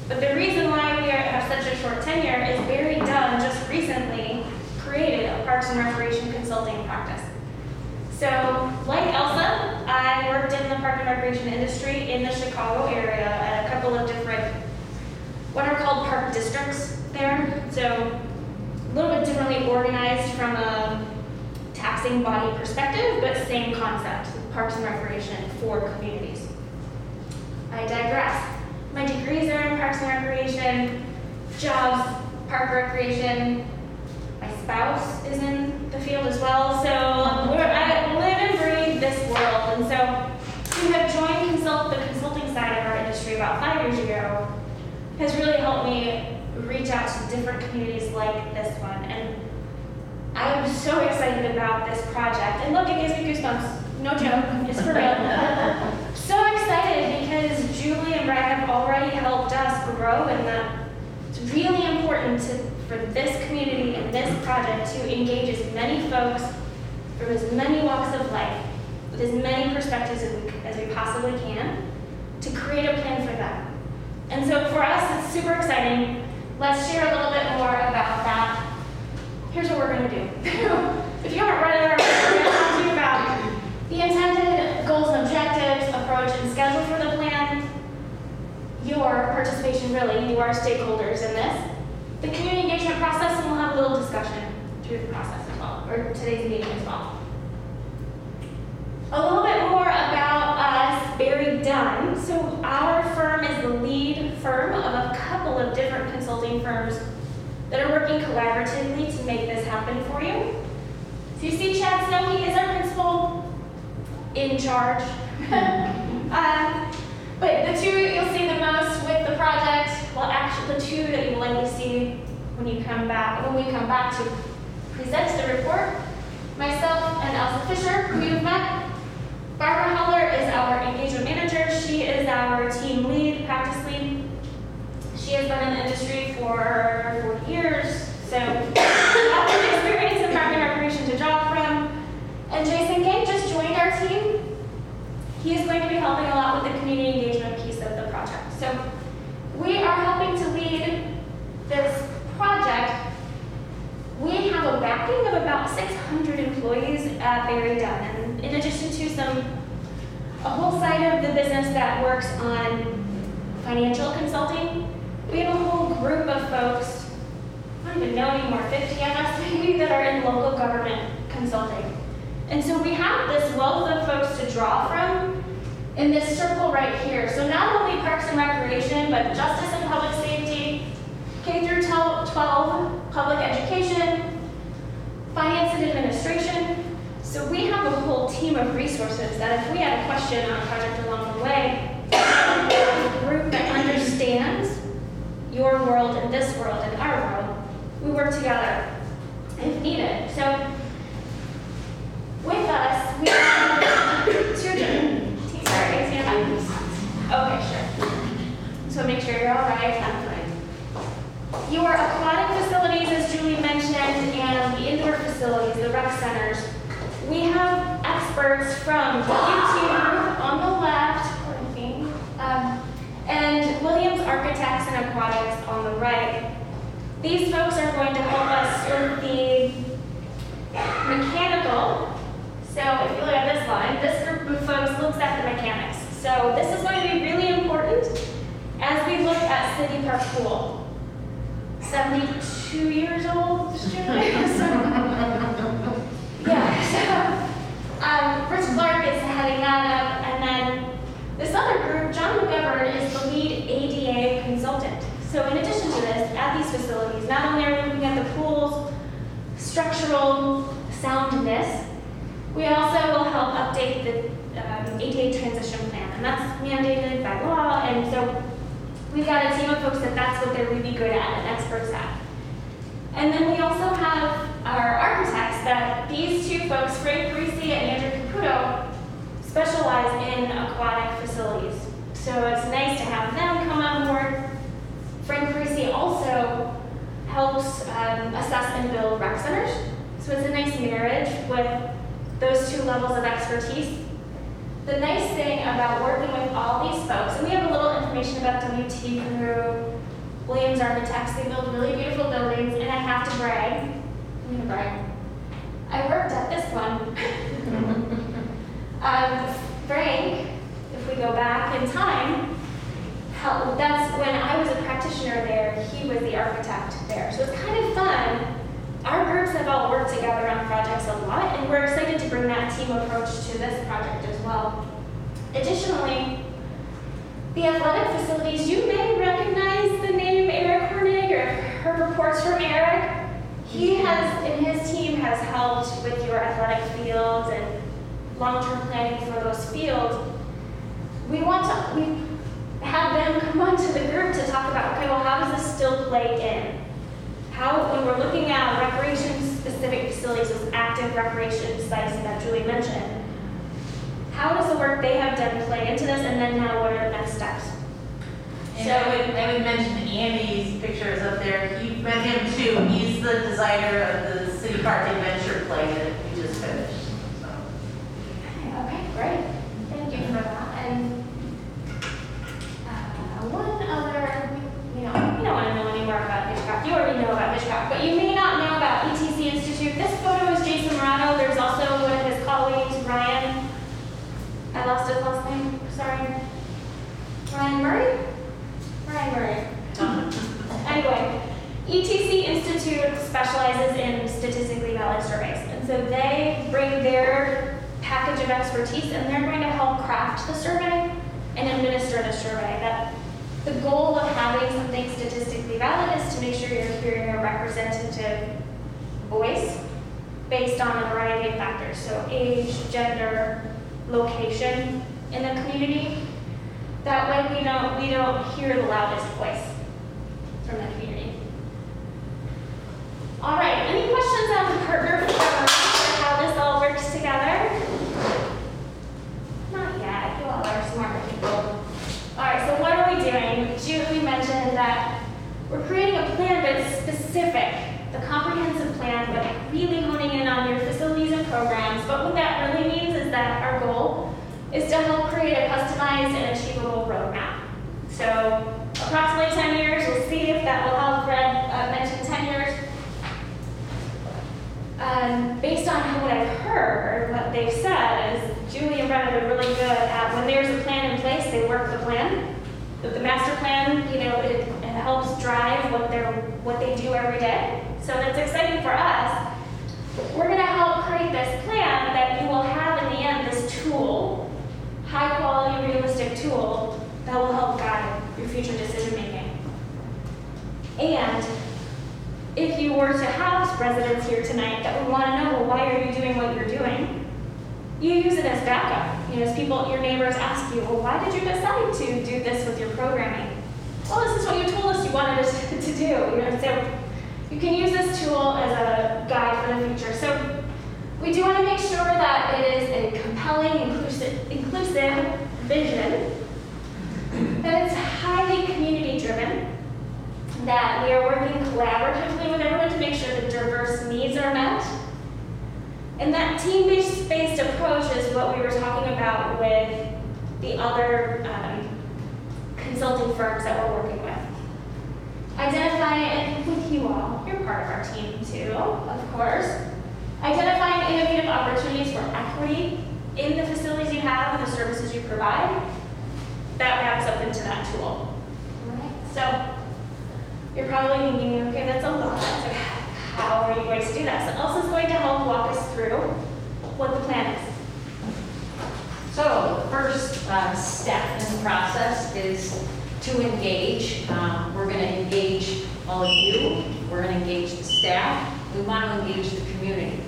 [0.08, 4.43] But the reason why we are, have such a short tenure is BerryDunn just recently
[4.78, 7.26] created a Parks and Recreation consulting practice.
[8.12, 8.28] So,
[8.86, 13.65] like Elsa, I worked in the park and recreation industry in the Chicago area at
[13.65, 14.54] a couple of different,
[15.54, 17.67] what are called park districts there.
[17.71, 21.04] So, a little bit differently organized from a
[21.74, 26.24] taxing body perspective, but same concept, parks and recreation for communities.
[27.75, 28.41] I digress.
[28.93, 31.03] My degrees are in parks and recreation,
[31.59, 32.09] jobs,
[32.47, 33.67] park recreation.
[34.39, 39.75] My spouse is in the field as well, so I live and breathe this world.
[39.75, 39.97] And so
[40.79, 44.47] to have joined consult, the consulting side of our industry about five years ago
[45.19, 49.03] has really helped me reach out to different communities like this one.
[49.03, 49.35] And
[50.33, 52.65] I am so excited about this project.
[52.65, 53.99] And look, it gives me goosebumps.
[53.99, 55.91] No joke, it's for real.
[56.75, 60.89] excited because Julie and Brad have already helped us grow in that
[61.29, 62.57] it's really important to,
[62.88, 66.43] for this community and this project to engage as many folks
[67.17, 68.65] from as many walks of life
[69.11, 71.89] with as many perspectives as we, as we possibly can
[72.41, 73.79] to create a plan for them.
[74.29, 76.27] And so for us, it's super exciting.
[76.59, 78.77] Let's share a little bit more about that.
[79.51, 80.49] Here's what we're going to do.
[81.23, 83.35] if you haven't read it we're going to talk to you about
[83.89, 87.67] the intended goals and objectives, approach, and schedule for the plan,
[88.86, 91.71] your participation really, you are stakeholders in this,
[92.21, 95.88] the community engagement process, and we'll have a little discussion through the process as well,
[95.89, 97.19] or today's meeting as well.
[99.12, 102.17] A little bit more about us, BerryDunn.
[102.19, 107.00] So our firm is the lead firm of a couple of different consulting firms
[107.69, 110.54] that are working collaboratively to make this happen for you.
[111.39, 113.54] So you see Chad Snow, he is our principal
[114.36, 115.04] in charge.
[115.52, 116.91] um,
[117.39, 121.25] but the two you'll see the most with the project, well actually the two that
[121.25, 122.12] you will likely see
[122.58, 124.23] when you come back, when we come back to
[124.93, 125.89] present the report,
[126.58, 128.84] myself and Elsa Fisher, who you've met.
[129.58, 131.69] Barbara Heller is our engagement manager.
[131.82, 134.23] She is our team lead, practice lead.
[135.17, 140.54] She has been in the industry for 40 years, so lots of experience in park
[140.54, 142.06] and recreation to draw from.
[142.51, 144.58] And Jason Gang just joined our team.
[145.43, 148.08] He is going to be helping a lot with the community engagement piece of the
[148.10, 148.60] project.
[148.60, 148.91] So
[149.57, 151.03] we are helping to lead
[151.67, 152.91] this project.
[154.19, 157.83] We have a backing of about 600 employees at BerryDunn.
[157.83, 159.37] And in addition to some,
[160.43, 163.03] a whole side of the business that works on
[163.63, 164.87] financial consulting,
[165.31, 167.09] we have a whole group of folks,
[167.85, 171.97] I don't even know anymore, 50 of us maybe, that are in local government consulting.
[172.49, 175.35] And so we have this wealth of folks to draw from
[175.97, 177.29] in this circle right here.
[177.29, 180.86] So not only Parks and Recreation, but Justice and Public Safety,
[181.45, 184.39] K through 12, Public Education,
[185.34, 186.84] Finance and Administration.
[187.23, 190.62] So we have a whole team of resources that if we had a question on
[190.62, 194.79] a project along the way, a group that understands
[195.51, 197.58] your world and this world and our world,
[198.01, 198.89] we work together
[199.60, 200.29] if needed.
[200.36, 200.71] So
[202.43, 204.75] with us, we have, it's your
[206.36, 208.10] Okay, sure.
[208.89, 210.02] So make sure you're all right.
[210.04, 211.71] I'm fine.
[211.71, 216.58] Your aquatic facilities, as Julie mentioned, and the indoor facilities, the rec centers.
[217.30, 221.39] We have experts from group on the left,
[222.39, 222.82] um,
[223.28, 226.54] and Williams Architects and Aquatics on the right.
[227.21, 229.71] These folks are going to help us with the
[231.08, 232.12] mechanical.
[232.74, 236.04] So if you look at this line, this group of folks looks at the mechanics.
[236.25, 238.07] So this is going to be really important
[238.81, 240.88] as we look at City Park Pool.
[241.81, 243.75] 72 years old.
[243.85, 243.89] So,
[246.51, 246.99] yeah, so
[248.03, 250.65] um, Rich Clark is heading that up, and then
[251.38, 255.03] this other group, John McGovern, is the lead ADA consultant.
[255.31, 258.29] So in addition to this, at these facilities, not only are we looking at the
[258.33, 258.91] pool's
[259.57, 261.85] structural soundness,
[262.55, 264.29] we also will help update the
[264.61, 268.43] um, ADA transition plan, that's mandated by law, and so
[269.13, 271.91] we've got a team of folks that that's what they're really good at and experts
[271.93, 272.19] at.
[273.13, 278.41] And then we also have our architects that these two folks, Frank Parisi and Andrew
[278.41, 278.91] Caputo,
[279.43, 281.79] specialize in aquatic facilities.
[282.13, 284.49] So it's nice to have them come on board.
[285.25, 286.75] Frank Parisi also
[287.27, 289.77] helps um, assess and build rec centers.
[290.19, 291.89] So it's a nice marriage with
[292.39, 294.04] those two levels of expertise.
[294.86, 298.38] The nice thing about working with all these folks, and we have a little information
[298.38, 300.00] about WT Group,
[300.48, 305.06] Williams Architects, they build really beautiful buildings, and I have to brag, I'm gonna brag.
[305.89, 307.02] I worked at this one.
[309.02, 309.56] um,
[309.88, 310.50] Frank,
[310.93, 312.56] if we go back in time,
[313.34, 317.32] helped, that's when I was a practitioner there, he was the architect there.
[317.32, 318.64] So it's kind of fun.
[319.05, 322.47] Our groups have all worked together on projects a lot, and we're excited to bring
[322.47, 324.83] that team approach to this project as well.
[325.53, 326.39] Additionally,
[327.53, 331.45] the athletic facilities, you may recognize the name Eric Hornig or
[331.83, 333.29] heard reports from Eric.
[333.67, 337.83] He has, and his team has helped with your athletic fields and
[338.39, 340.15] long-term planning for those fields.
[341.29, 345.19] We want to, we have them come onto the group to talk about, okay, well,
[345.19, 346.85] how does this still play in?
[347.55, 353.23] How, when we're looking at recreation-specific facilities, those active recreation sites that Julie mentioned,
[354.33, 357.09] how does the work they have done play into this, and then now what are
[357.09, 357.65] the next steps?
[358.77, 361.81] And I would, I would mention Andy's pictures up there.
[361.81, 362.83] You met him too.
[362.93, 367.07] He's the designer of the City Park Adventure play that we just finished.
[367.39, 367.47] So.
[368.83, 369.45] Okay, great.
[369.89, 370.85] Thank you for that.
[370.85, 371.23] And
[372.85, 374.59] uh, one other,
[374.95, 376.85] you know, you don't want to know any more about Hitchcock.
[376.85, 379.95] You already know about Hitchcock, but you may not know about ETC Institute.
[379.95, 381.37] This photo is Jason Morado.
[381.37, 383.69] There's also one of his colleagues, Ryan.
[384.73, 385.79] I lost his last name.
[385.89, 386.35] Sorry.
[387.53, 388.25] Ryan Murray?
[389.07, 389.67] Ryan Murray.
[390.87, 391.41] Anyway,
[391.87, 395.57] ETC Institute specializes in statistically valid surveys.
[395.69, 400.53] And so they bring their package of expertise and they're going to help craft the
[400.53, 401.11] survey
[401.55, 402.79] and administer the survey.
[402.81, 403.13] That
[403.63, 407.41] the goal of having something statistically valid is to make sure you're hearing a
[407.75, 408.49] representative
[409.29, 409.77] voice
[410.49, 411.97] based on a variety of factors.
[411.97, 413.61] So age, gender,
[414.09, 416.17] location in the community.
[417.03, 419.63] That way we don't, we don't hear the loudest voice
[420.67, 421.33] from the community.
[423.41, 427.69] All right, any questions on the partner program or how this all works together?
[429.71, 431.49] Not yet, you all are smart people.
[431.49, 433.77] All right, so what are we doing?
[433.77, 435.25] Julie mentioned that
[435.69, 437.73] we're creating a plan, but it's specific,
[438.11, 442.05] the comprehensive plan, but really honing in on your facilities and programs.
[442.07, 444.33] But what that really means is that our goal
[444.73, 447.59] is to help create a customized and achievable roadmap.
[448.09, 451.25] So approximately 10 years, we'll see if that will help.
[451.25, 452.55] Fred uh, mentioned 10 years.
[456.75, 460.83] heard, what they've said is Julie and Brenda are really good at when there's a
[460.83, 462.55] plan in place, they work the plan.
[463.01, 466.33] But the master plan, you know, it, it helps drive what they're
[466.63, 467.85] what they do every day.
[468.01, 469.53] So that's exciting for us.
[470.35, 474.49] We're gonna help create this plan that you will have in the end this tool,
[475.05, 479.57] high quality, realistic tool that will help guide your future decision making.
[480.99, 481.45] And
[482.55, 485.91] if you were to have residents here tonight that would want to know, well, why
[485.91, 487.29] are you doing what you're doing?
[487.99, 489.29] You use it as backup.
[489.29, 492.43] You know, as people, your neighbors ask you, well, why did you decide to do
[492.43, 493.62] this with your programming?
[494.09, 496.03] Well, this is what you told us you wanted us to do.
[496.03, 496.99] You know, so
[497.51, 500.13] you can use this tool as a guide for the future.
[500.13, 500.63] So
[501.21, 506.31] we do to make sure that it is a compelling, inclusive, inclusive vision,
[507.61, 509.77] that it's highly community driven,
[510.65, 514.85] that we are working collaboratively with everyone to make sure the diverse needs are met.
[516.19, 520.13] And that team-based based approach is what we were talking about with
[520.61, 521.87] the other um,
[522.77, 524.37] consulting firms that we're working with.
[525.57, 529.94] Identify with you all, you're part of our team too, of course.
[530.45, 532.99] Identifying innovative opportunities for equity
[533.36, 535.81] in the facilities you have and the services you provide.
[536.77, 538.31] That wraps up into that tool.
[538.86, 539.41] Right, so
[540.75, 542.39] you're probably thinking, okay, that's a lot.
[542.39, 542.69] So
[543.34, 544.53] how are you going to do that?
[544.53, 546.19] So Elsa's going to help walk us through
[546.95, 547.73] what the plan is.
[549.34, 552.88] So the first uh, step in the process is
[553.21, 554.29] to engage.
[554.29, 556.84] Um, We're going to engage all of you.
[557.10, 558.75] We're going to engage the staff.
[558.75, 560.21] We want to engage the community.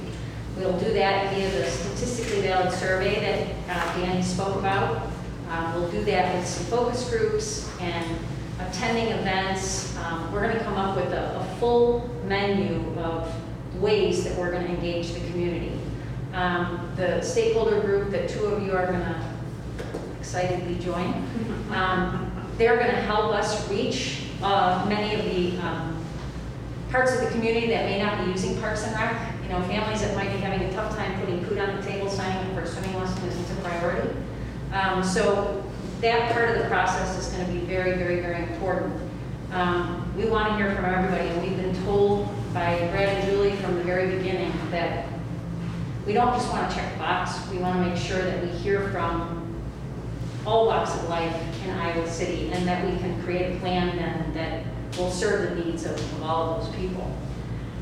[0.58, 3.20] We'll do that via the statistically valid survey
[3.68, 5.08] that uh, Danny spoke about.
[5.50, 8.18] Uh, We'll do that with some focus groups and
[8.60, 9.96] attending events.
[9.98, 13.32] Um, We're going to come up with a, a full menu of
[13.80, 15.80] ways that we're going to engage the community.
[16.34, 19.22] Um, The stakeholder group that two of you are going to
[20.20, 21.14] excitedly join,
[21.72, 26.04] um, they're going to help us reach uh, many of the um,
[26.90, 29.34] parts of the community that may not be using Parks and Rec.
[29.48, 32.10] You know, families that might be having a tough time putting food on the table,
[32.10, 34.10] signing up for a swimming lesson isn't a priority.
[34.74, 35.64] Um, So
[36.02, 38.94] that part of the process is going to be very, very, very important.
[39.54, 43.56] Um, We want to hear from everybody, and we've been told by Brad and Julie
[43.56, 45.06] from the very beginning that
[46.06, 48.50] we don't just want to check the box, we want to make sure that we
[48.50, 49.46] hear from
[50.46, 54.34] all walks of life in Iowa City, and that we can create a plan then
[54.34, 54.66] that
[54.98, 57.16] will serve the needs of of all of those people.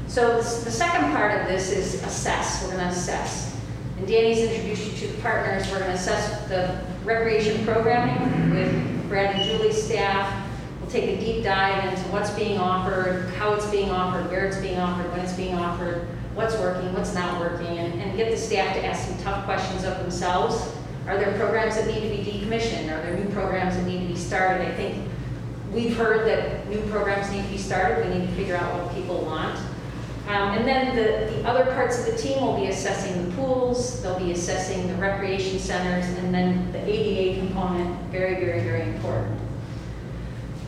[0.08, 3.60] So the second part of this is assess, we're going to assess.
[3.98, 9.10] And Danny's introduced you to the partners, we're going to assess the recreation programming with
[9.10, 10.48] Brad and Julie's staff.
[10.80, 14.58] We'll take a deep dive into what's being offered, how it's being offered, where it's
[14.58, 18.38] being offered, when it's being offered, what's working, what's not working, and, and get the
[18.38, 20.72] staff to ask some tough questions of themselves.
[21.08, 22.86] Are there programs that need to be decommissioned?
[22.86, 24.68] Are there new programs that need to be started?
[24.68, 25.08] I think
[25.72, 28.08] we've heard that new programs need to be started.
[28.08, 29.60] We need to figure out what people want.
[30.28, 34.02] Um, and then the, the other parts of the team will be assessing the pools,
[34.02, 39.40] they'll be assessing the recreation centers, and then the ADA component, very, very, very important.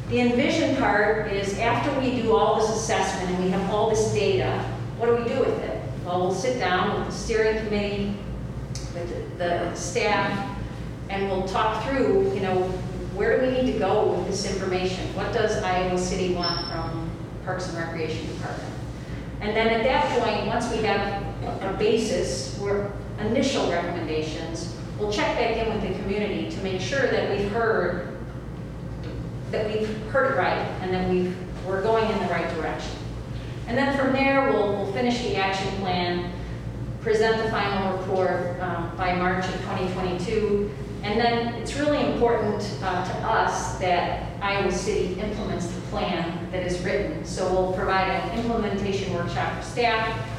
[0.09, 4.13] The envision part is after we do all this assessment and we have all this
[4.13, 4.59] data,
[4.97, 5.81] what do we do with it?
[6.05, 8.15] Well, we'll sit down with the steering committee,
[8.93, 10.55] with the staff,
[11.09, 12.61] and we'll talk through, you know,
[13.15, 15.13] where do we need to go with this information?
[15.15, 17.09] What does Iowa City want from
[17.43, 18.76] Parks and Recreation Department?
[19.41, 21.23] And then at that point, once we have
[21.63, 27.07] a basis, or initial recommendations, we'll check back in with the community to make sure
[27.07, 28.17] that we've heard,
[29.51, 32.97] that we've heard it right, and that we've, we're going in the right direction.
[33.67, 36.31] And then from there, we'll, we'll finish the action plan,
[37.01, 40.71] present the final report um, by March of 2022.
[41.07, 46.67] And then it's really important uh, to us that Iowa City implements the plan that
[46.67, 47.23] is written.
[47.23, 50.29] So we'll provide an implementation workshop for staff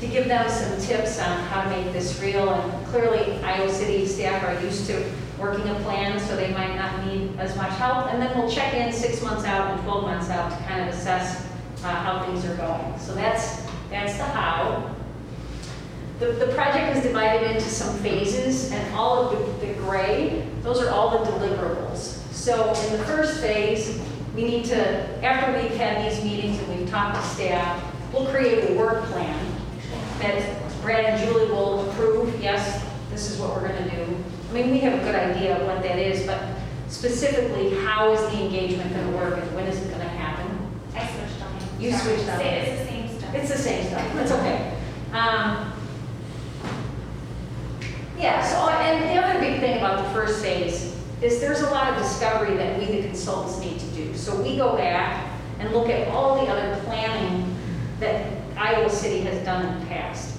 [0.00, 2.50] to give them some tips on how to make this real.
[2.50, 5.08] And clearly, Iowa City staff are used to
[5.38, 8.12] working a plan, so they might not need as much help.
[8.12, 10.92] And then we'll check in six months out and 12 months out to kind of
[10.92, 11.46] assess
[11.84, 12.98] uh, how things are going.
[12.98, 14.92] So that's, that's the how.
[16.18, 20.80] The, the project is divided into some phases, and all of the, the gray, those
[20.80, 22.22] are all the deliverables.
[22.32, 24.00] So in the first phase,
[24.34, 28.70] we need to, after we've had these meetings and we've talked to staff, we'll create
[28.70, 29.46] a work plan
[30.20, 34.16] that Brad and Julie will approve, yes, this is what we're gonna do.
[34.50, 36.40] I mean, we have a good idea of what that is, but
[36.88, 40.46] specifically, how is the engagement gonna work and when is it gonna happen?
[40.94, 41.92] I switched on you.
[41.92, 42.16] Sorry.
[42.16, 42.40] switched on.
[42.40, 43.34] It's the same stuff.
[43.34, 44.72] It's the same stuff, it's okay.
[45.12, 45.72] Um,
[48.18, 51.92] Yeah, so, and the other big thing about the first phase is there's a lot
[51.92, 54.16] of discovery that we, the consultants, need to do.
[54.16, 57.54] So we go back and look at all the other planning
[58.00, 58.26] that
[58.56, 60.38] Iowa City has done in the past.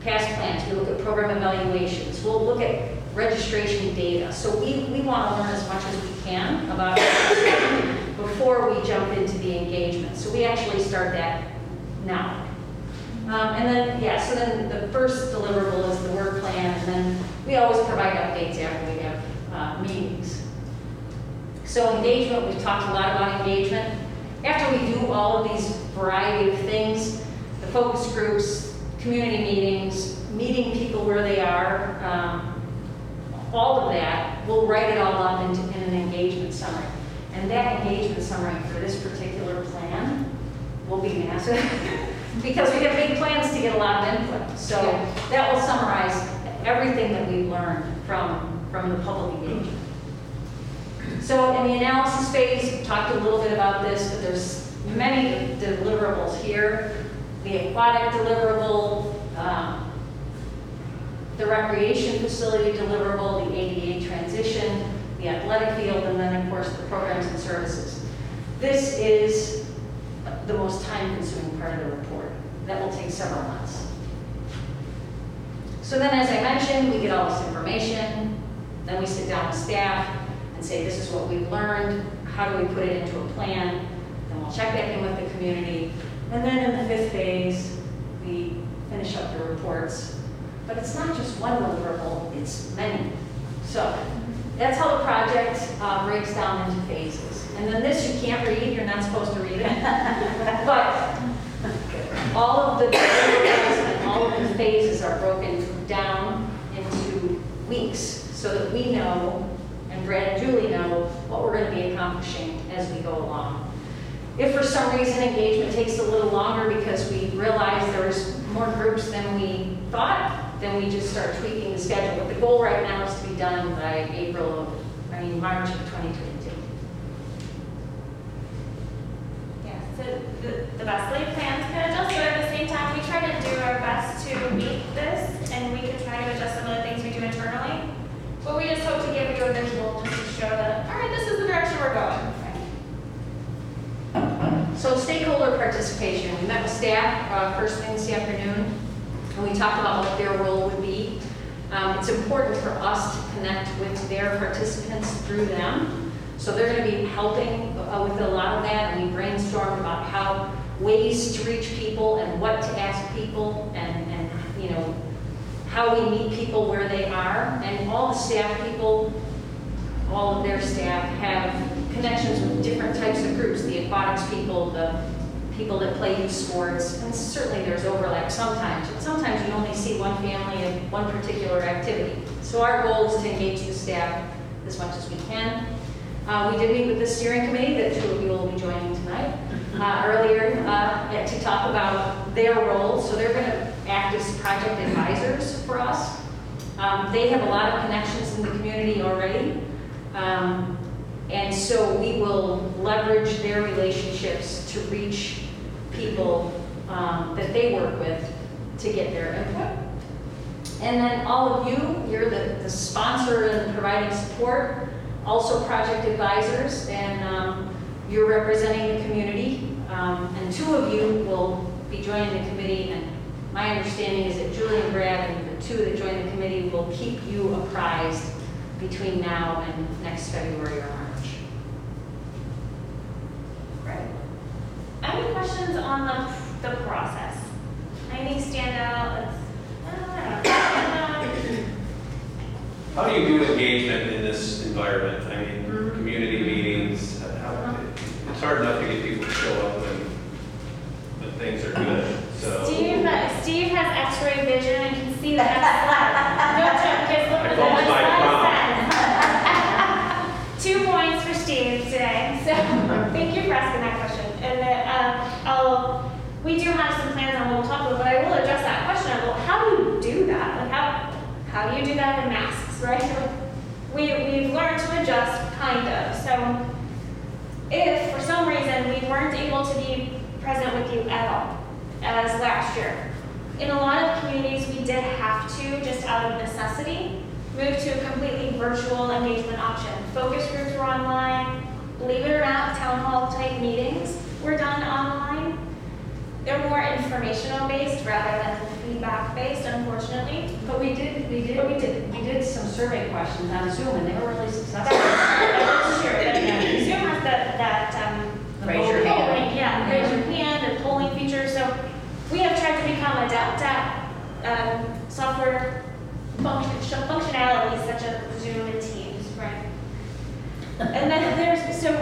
[0.00, 4.32] Past plans, we look at program evaluations, we'll look at registration data.
[4.32, 8.86] So we, we want to learn as much as we can about it before we
[8.86, 10.16] jump into the engagement.
[10.16, 11.50] So we actually start that
[12.06, 12.49] now.
[13.30, 17.24] Um, and then, yeah, so then the first deliverable is the work plan, and then
[17.46, 20.42] we always provide updates after we have uh, meetings.
[21.64, 23.96] So engagement, we've talked a lot about engagement.
[24.44, 27.20] After we do all of these variety of things,
[27.60, 32.60] the focus groups, community meetings, meeting people where they are, um,
[33.52, 36.84] all of that, we'll write it all up into, in an engagement summary.
[37.34, 40.36] And that engagement summary for this particular plan
[40.88, 41.58] will be massive,
[42.42, 44.58] because we have big plans to get a lot of input.
[44.58, 44.76] So
[45.30, 46.28] that will summarize
[46.64, 49.78] everything that we've learned from, from the public engagement.
[51.20, 55.54] So in the analysis phase, we talked a little bit about this, but there's many
[55.56, 57.06] deliverables here.
[57.44, 59.90] The aquatic deliverable, um,
[61.36, 66.82] the recreation facility deliverable, the ADA transition, the athletic field, and then, of course, the
[66.84, 68.04] programs and services.
[68.60, 69.59] This is
[70.46, 72.32] the most time-consuming part of the report.
[72.66, 73.86] That will take several months.
[75.82, 78.40] So then, as I mentioned, we get all this information,
[78.86, 82.62] then we sit down with staff and say, this is what we've learned, how do
[82.62, 83.86] we put it into a plan?
[84.28, 85.92] Then we'll check back in with the community,
[86.30, 87.76] and then in the fifth phase,
[88.24, 88.56] we
[88.88, 90.20] finish up the reports.
[90.66, 93.10] But it's not just one deliverable, it's many.
[93.64, 93.98] So
[94.56, 97.39] that's how the project uh, breaks down into phases.
[97.60, 99.66] And then this you can't read, you're not supposed to read it.
[100.66, 101.18] But
[102.34, 108.56] all of the deliverables and all of the phases are broken down into weeks so
[108.56, 109.46] that we know,
[109.90, 113.70] and Brad and Julie know, what we're going to be accomplishing as we go along.
[114.38, 119.10] If for some reason engagement takes a little longer because we realize there's more groups
[119.10, 122.24] than we thought, then we just start tweaking the schedule.
[122.24, 124.80] But the goal right now is to be done by April
[125.12, 126.29] I mean, March of 2022.
[130.42, 133.32] The, the best laid plans can adjust, but at the same time, we try to
[133.48, 136.82] do our best to meet this, and we can try to adjust some of the
[136.82, 137.90] things we do internally.
[138.44, 141.10] But we just hope to give you a visual just to show that, all right,
[141.16, 142.34] this is the direction we're going.
[144.76, 148.74] So stakeholder participation, we met with staff uh, first thing this afternoon,
[149.36, 151.20] and we talked about what their role would be.
[151.70, 156.10] Um, It's important for us to connect with their participants through them.
[156.38, 160.06] So they're going to be helping uh, with a lot of that, we brainstormed about
[160.06, 164.30] how, ways to reach people and what to ask people, and, and,
[164.62, 164.94] you know,
[165.68, 167.60] how we meet people where they are.
[167.62, 169.12] And all the staff people
[170.12, 175.04] all of their staff have connections with different types of groups, the aquatics people, the
[175.56, 179.98] people that play youth sports, and certainly there's overlap sometimes, but sometimes you only see
[179.98, 182.20] one family in one particular activity.
[182.42, 184.28] So our goal is to engage the staff
[184.66, 185.66] as much as we can.
[186.30, 188.94] Uh, we did meet with the steering committee that two of you will be joining
[189.02, 189.36] tonight,
[189.80, 193.02] uh, earlier, uh, to talk about their role.
[193.02, 196.20] So they're gonna act as project advisors for us.
[196.78, 199.60] Um, they have a lot of connections in the community already.
[200.14, 200.78] Um,
[201.30, 205.40] and so we will leverage their relationships to reach
[205.90, 206.52] people
[206.88, 208.32] um, that they work with
[208.78, 209.76] to get their input.
[210.80, 214.89] And then all of you, you're the, the sponsor and providing support,
[215.24, 217.74] also project advisors, and um,
[218.08, 219.68] you're representing the community.
[219.88, 223.04] Um, and two of you will be joining the committee, and
[223.52, 226.88] my understanding is that Julie and Brad and the two that join the committee will
[226.92, 228.32] keep you apprised
[228.78, 231.28] between now and next February or March.
[233.84, 234.08] Right.
[235.02, 237.36] Any questions on the, the process?
[238.12, 239.24] Anything stand out?
[239.24, 239.36] It's,
[239.86, 240.59] I don't know.
[243.00, 245.24] How do you do engagement in this environment?
[245.32, 247.74] I mean, community meetings, how,
[248.28, 250.00] it's hard enough to get people to show up when,
[251.20, 252.04] when things are good,
[252.36, 252.62] so.
[252.66, 256.60] Steve, uh, Steve has X-ray vision and can see the next slide.
[256.60, 257.80] No joke, guys, look I the next my
[258.44, 258.84] slide.
[260.64, 262.52] Two points for Steve today, so
[263.16, 264.26] thank you for asking that question.
[264.44, 266.04] And then, um, I'll,
[266.44, 268.84] we do have some plans on what we'll talk about, but I will address that
[268.84, 270.60] question well, how do you do that?
[270.60, 271.10] Like, how,
[271.50, 273.30] how do you do that in masks, right?
[273.94, 276.66] We, we've learned to adjust, kind of, so
[277.70, 281.58] if for some reason we weren't able to be present with you at all,
[282.02, 283.12] as last year,
[283.58, 287.22] in a lot of communities, we did have to, just out of necessity,
[287.56, 289.92] move to a completely virtual engagement option.
[290.14, 291.66] Focus groups were online.
[291.98, 295.49] Believe it or not, town hall type meetings were done online.
[296.44, 300.56] They're more informational based rather than feedback based, unfortunately.
[300.66, 302.12] But we did, we did, But we did.
[302.12, 304.96] we did some survey questions on Zoom and they were really successful.
[304.96, 306.10] That's true.
[306.12, 309.32] That- Zoom has that, that, um, Raise your hand.
[309.32, 311.72] polling- Yeah, raise your hand and polling feature, so
[312.32, 314.06] we have tried to become adept at,
[314.44, 315.82] um, software
[316.42, 319.64] function, functionalities such as Zoom and Teams, right?
[320.80, 321.92] And then there's, so,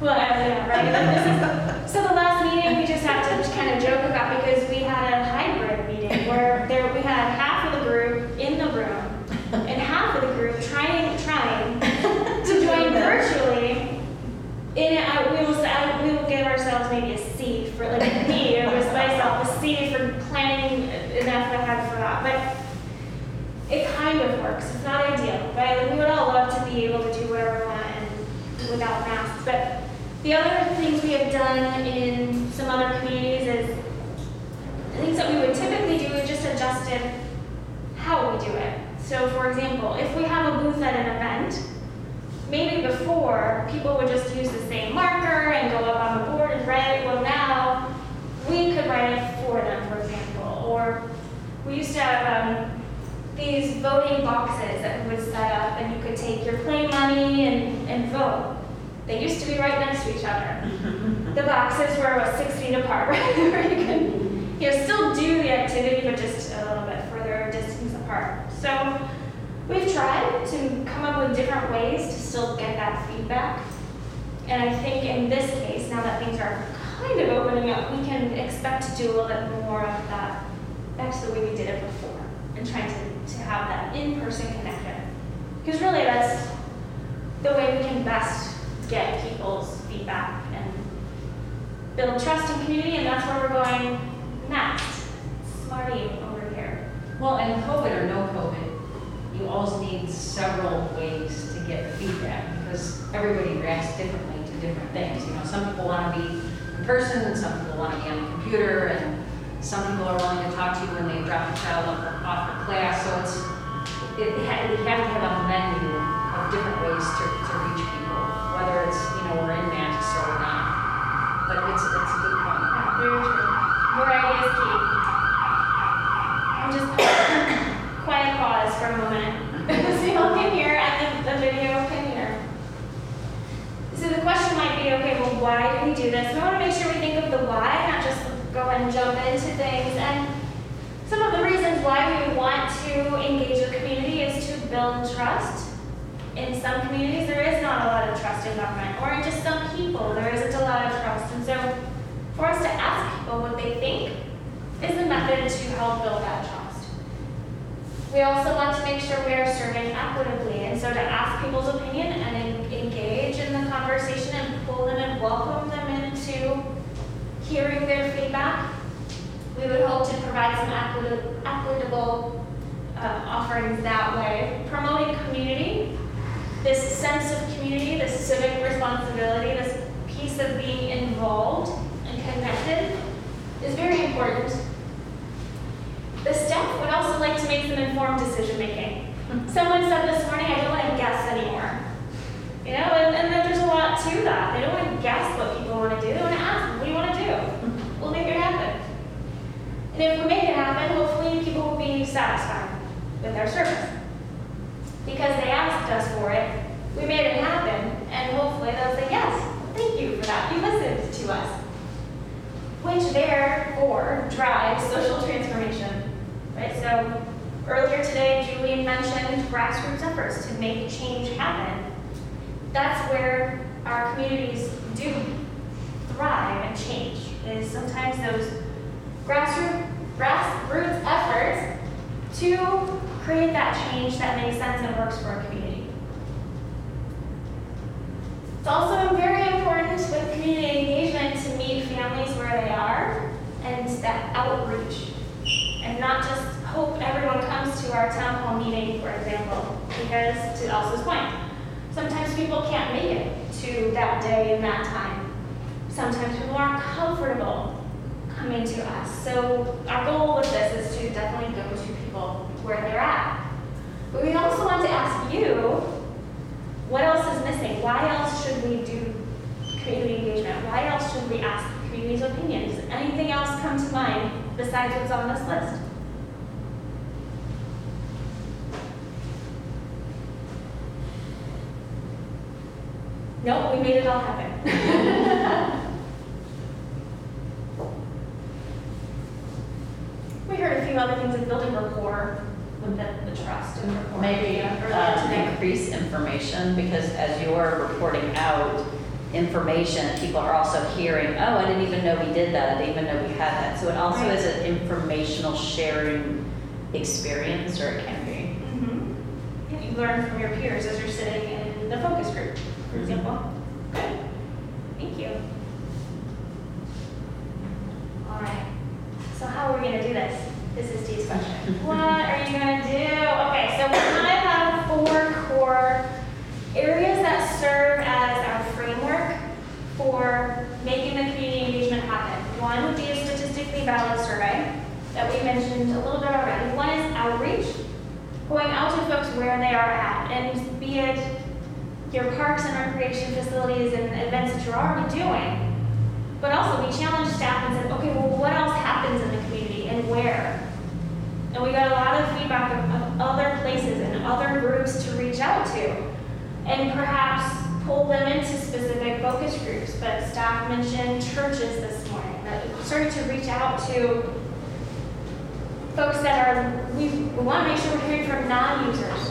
[0.00, 3.82] well, yeah, right, this is, so the last meeting, we just have to kind of
[3.82, 7.90] joke about because we had a hybrid meeting where there, we had half of the
[7.90, 14.00] group in the room and half of the group trying, trying to join virtually.
[14.76, 18.72] I, we will, I, we will give ourselves maybe a C for, like, me, it
[18.72, 20.88] was myself, a C for planning
[21.18, 22.22] enough I for that,
[23.68, 25.76] but it kind of works, it's not ideal, right?
[25.76, 29.00] Like, we would all love to be able to do whatever we want and without
[29.06, 29.89] masks, but
[30.22, 33.76] the other things we have done in some other communities is,
[34.96, 37.00] things that we would typically do, we just adjusted
[37.96, 38.78] how we do it.
[38.98, 41.62] So for example, if we have a booth at an event,
[42.50, 46.50] maybe before, people would just use the same marker and go up on the board
[46.50, 47.04] and write.
[47.04, 47.96] Well, now,
[48.48, 50.64] we could write it for them, for example.
[50.66, 51.02] Or
[51.66, 52.82] we used to have um,
[53.36, 57.46] these voting boxes that we would set up, and you could take your play money
[57.46, 58.56] and, and vote.
[59.10, 60.70] They used to be right next to each other.
[61.34, 63.36] the boxes were about six feet apart, right?
[63.36, 67.50] Where you could, you know, still do the activity, but just a little bit further
[67.50, 68.52] distance apart.
[68.52, 69.00] So
[69.68, 73.60] we've tried to come up with different ways to still get that feedback.
[74.46, 76.64] And I think in this case, now that things are
[77.00, 80.44] kind of opening up, we can expect to do a little bit more of that,
[80.96, 82.20] back to the way we did it before,
[82.56, 85.02] and trying to, to have that in-person connection.
[85.64, 86.48] Because really, that's
[87.42, 88.59] the way we can best
[88.90, 90.72] get people's feedback and
[91.96, 93.98] build trust and community, and that's where we're going
[94.48, 95.06] next.
[95.66, 96.90] Smarty over here.
[97.20, 103.02] Well, and COVID or no COVID, you always need several ways to get feedback because
[103.14, 105.24] everybody reacts differently to different things.
[105.26, 108.10] You know, some people want to be in person, and some people want to be
[108.10, 109.24] on the computer, and
[109.60, 111.86] some people are willing to talk to you when they drop a child
[112.24, 113.04] off for class.
[113.04, 113.36] So it's,
[114.18, 115.94] it, you have to have a menu
[116.34, 117.99] of different ways to, to reach people,
[118.90, 121.46] it's, you know, we're in masks or we're not.
[121.46, 122.58] But it's, it's a good point.
[122.58, 123.54] Yeah, very true.
[124.02, 124.78] Variety is key.
[126.58, 126.90] I'm just
[128.02, 129.30] quiet pause for a moment.
[129.98, 132.34] so y'all can hear and the, the video can hear.
[133.94, 136.34] So the question might be, okay, well, why do we do this?
[136.34, 138.92] I want to make sure we think of the why, not just go ahead and
[138.92, 139.94] jump into things.
[140.02, 140.26] And
[141.06, 145.69] some of the reasons why we want to engage the community is to build trust.
[146.40, 149.42] In some communities, there is not a lot of trust in government, or in just
[149.42, 151.34] some people, there isn't a lot of trust.
[151.34, 151.74] And so,
[152.34, 154.16] for us to ask people what they think
[154.82, 156.88] is a method to help build that trust.
[158.14, 161.68] We also want to make sure we are serving equitably, and so to ask people's
[161.68, 166.62] opinion and en- engage in the conversation and pull them and welcome them into
[167.42, 168.72] hearing their feedback.
[169.58, 172.46] We would hope to provide some equitable, equitable
[172.96, 175.98] uh, offerings that way, promoting community,
[176.62, 181.72] this sense of community, this civic responsibility, this piece of being involved
[182.06, 182.98] and connected
[183.64, 184.54] is very important.
[186.24, 189.06] The staff would also like to make some informed decision making.
[189.30, 189.48] Hmm.
[189.48, 191.78] Someone said this morning, I don't want to guess anymore.
[192.66, 194.54] You know, and, and then there's a lot to that.
[194.54, 196.12] They don't want to guess what people want to do.
[196.12, 197.32] They want to ask, what do you want to do?
[197.32, 198.00] Hmm.
[198.02, 198.82] We'll make it happen.
[199.94, 202.68] And if we make it happen, hopefully people will be satisfied
[203.22, 203.99] with our service.
[205.06, 206.64] Because they asked us for it,
[206.96, 210.52] we made it happen, and hopefully they'll say, yes, thank you for that.
[210.52, 211.60] You listened to us
[212.82, 216.10] which therefore drives social transformation.
[216.56, 216.74] Right?
[216.76, 217.22] So
[217.68, 221.92] earlier today, Julian mentioned grassroots efforts to make change happen.
[222.72, 225.14] That's where our communities do
[226.14, 227.18] thrive and change.
[227.46, 228.62] Is sometimes those
[229.26, 229.86] grassroots
[230.16, 231.80] grassroots efforts
[232.38, 235.86] to create that change that makes sense and works for a community.
[238.58, 243.30] It's also very important with community engagement to meet families where they are
[243.62, 245.12] and that outreach.
[245.84, 250.66] And not just hope everyone comes to our town hall meeting, for example, because to
[250.66, 251.32] Elsa's point,
[251.92, 255.32] sometimes people can't make it to that day and that time.
[255.88, 257.84] Sometimes people aren't comfortable
[258.36, 259.22] coming to us.
[259.22, 261.99] So our goal with this is to definitely go to
[262.70, 263.50] where they're at.
[264.12, 265.54] But we also want to ask you,
[266.88, 267.82] what else is missing?
[267.82, 269.12] Why else should we do
[269.82, 270.64] community engagement?
[270.66, 272.78] Why else should we ask the community's opinions?
[272.90, 275.82] Anything else come to mind besides what's on this list?
[283.42, 285.76] Nope, we made it all happen.
[290.48, 292.42] We heard a few other things like building rapport
[292.82, 294.20] with the, the trust and rapport.
[294.20, 295.50] Maybe Yeah, earlier um, today.
[295.52, 298.84] increase information, because as you're reporting out
[299.32, 302.98] information, people are also hearing, oh, I didn't even know we did that, I didn't
[302.98, 303.78] even know we had that.
[303.80, 304.32] So it also Right.
[304.38, 306.44] is an informational sharing
[306.94, 308.56] experience, or it can be.
[308.74, 309.14] Mhm.
[309.70, 312.58] Yeah, You learn from your peers as you're sitting in the focus group,
[312.90, 313.38] for example.
[313.92, 314.02] Good.
[314.98, 315.28] Thank you.
[318.32, 318.66] All right.
[319.38, 320.40] So how are we gonna do this?
[320.74, 321.74] This is Steve's question.
[321.84, 322.88] What are you gonna do?
[323.48, 326.04] Okay, so we kind of have four core
[326.76, 329.34] areas that serve as our framework
[329.96, 332.38] for making the community engagement happen.
[332.60, 334.72] One would be a statistically valid survey
[335.14, 336.76] that we mentioned a little bit already.
[336.76, 337.66] One is outreach,
[338.48, 341.18] going out to folks where they are at, and be it
[342.12, 345.66] your parks and recreation facilities and events that you're already doing.
[346.40, 349.88] But also, we challenged staff and said, okay, well, what else happens in the community
[349.88, 350.68] and where?
[351.52, 355.10] And we got a lot of feedback of, of other places and other groups to
[355.12, 355.90] reach out to,
[356.66, 359.94] and perhaps pull them into specific focus groups.
[359.96, 364.22] But staff mentioned churches this morning that started to reach out to
[365.94, 367.08] folks that are, we,
[367.42, 369.00] want to make sure we're hearing from non-users.
[369.02, 369.29] There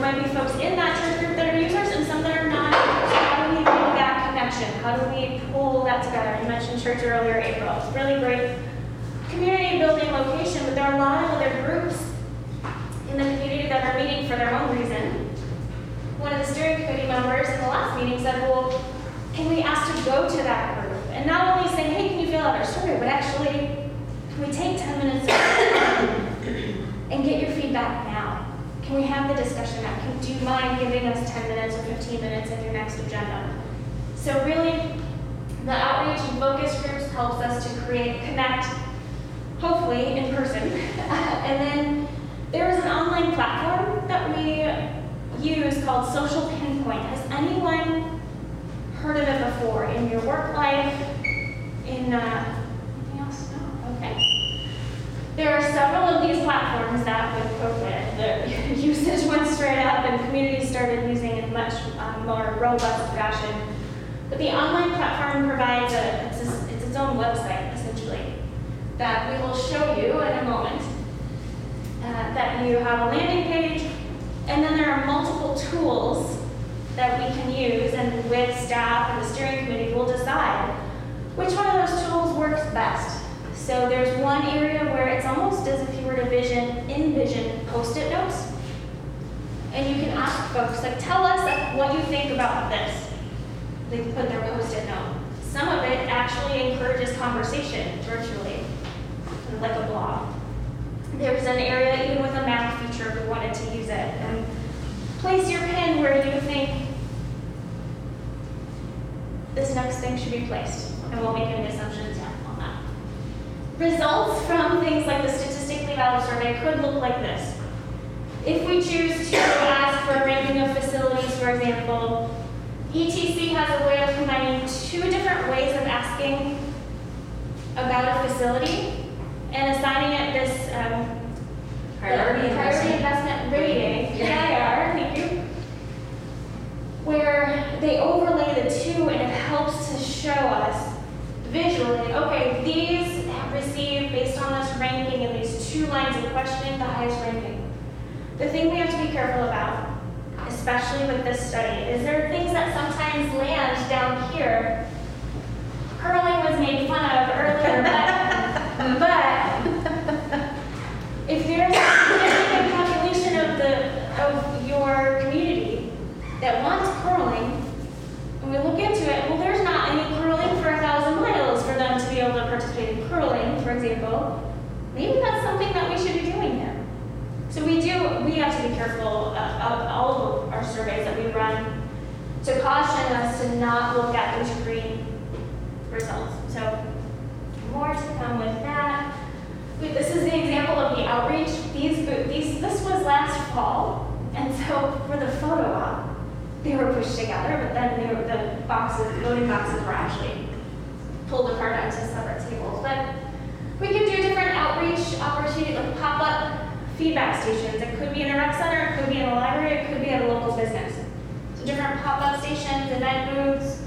[0.00, 2.72] might be folks in that church group that are users and some that are not
[2.72, 3.12] users.
[3.20, 4.72] How do we make that connection?
[4.80, 6.42] How do we pull that together?
[6.42, 7.70] You mentioned church earlier, April.
[7.76, 8.56] It's a really great
[9.28, 12.02] community building location, but there are a lot of other groups
[13.10, 15.28] in the community that are meeting for their own reason.
[16.18, 18.82] One of the steering committee members in the last meeting said, well,
[19.34, 20.96] can we ask to go to that group?
[21.10, 23.76] And not only say, hey, can you fill out our survey, but actually,
[24.30, 25.28] can we take 10 minutes
[27.10, 28.09] and get your feedback?
[28.90, 29.96] Can we have the discussion now?
[30.00, 33.48] Can, do you mind giving us 10 minutes or 15 minutes in your next agenda?
[34.16, 34.82] So really,
[35.64, 38.64] the outreach and focus groups helps us to create, connect,
[39.60, 40.72] hopefully in person.
[40.72, 42.08] and then
[42.50, 47.02] there is an online platform that we use called Social Pinpoint.
[47.02, 48.20] Has anyone
[48.96, 51.00] heard of it before in your work life?
[51.86, 52.60] In uh,
[52.96, 53.52] anything else?
[53.52, 53.94] No.
[53.98, 54.30] Okay.
[55.40, 60.22] There are several of these platforms that with COVID, the usage went straight up and
[60.26, 63.74] communities started using in much um, more robust fashion.
[64.28, 68.20] But the online platform provides a, it's, a, it's its own website essentially
[68.98, 70.82] that we will show you in a moment.
[72.04, 73.90] Uh, that you have a landing page,
[74.46, 76.38] and then there are multiple tools
[76.96, 80.70] that we can use, and with staff and the steering committee, we'll decide
[81.34, 83.19] which one of those tools works best.
[83.60, 88.10] So there's one area where it's almost as if you were to vision, envision post-it
[88.10, 88.50] notes.
[89.72, 93.08] And you can ask folks, like, tell us like, what you think about this.
[93.90, 95.20] They put their post-it note.
[95.44, 98.64] Some of it actually encourages conversation virtually,
[99.60, 100.34] like a blog.
[101.18, 103.90] There's an area, even with a map feature, if we wanted to use it.
[103.90, 104.44] And
[105.18, 106.88] place your pin where you think
[109.54, 110.94] this next thing should be placed.
[111.12, 112.19] And we'll make any assumptions.
[113.80, 117.56] Results from things like the statistically valid survey could look like this.
[118.44, 122.28] If we choose to ask for a ranking of facilities, for example,
[122.92, 126.58] ETC has a way of combining two different ways of asking
[127.72, 129.06] about a facility
[129.52, 131.16] and assigning it this um,
[132.00, 133.50] Priority priority investment.
[133.50, 135.38] rating, PIR, thank you,
[137.04, 140.98] where they overlay the two and it helps to show us
[141.44, 143.19] visually, okay, these
[143.80, 147.72] have received, based on this ranking and these two lines of questioning, the highest ranking.
[148.38, 150.00] The thing we have to be careful about,
[150.48, 154.88] especially with this study, is there are things that sometimes land down here.
[155.98, 159.70] Curling was made fun of earlier, but, but
[161.28, 165.92] if there's a significant population of the, of your community
[166.40, 167.62] that wants curling,
[168.42, 170.09] and we look into it, well, there's not any
[173.70, 174.52] for example,
[174.96, 176.84] maybe that's something that we should be doing here.
[177.50, 181.30] So we do, we have to be careful of all of our surveys that we
[181.30, 181.88] run
[182.46, 185.06] to caution us to not look at those green
[185.88, 186.34] results.
[186.52, 186.84] So
[187.70, 189.16] more to come with that.
[189.80, 191.50] This is the example of the outreach.
[191.72, 196.08] These, these, this was last fall, and so for the photo op,
[196.64, 200.48] they were pushed together, but then were, the boxes, voting boxes were actually
[201.28, 202.82] pulled apart onto separate tables.
[202.82, 203.29] But
[203.80, 206.60] we can do different outreach opportunities, like pop-up
[206.98, 207.80] feedback stations.
[207.80, 210.02] It could be in a rec center, it could be in a library, it could
[210.02, 210.94] be at a local business.
[211.58, 213.82] So different pop-up stations, event booths,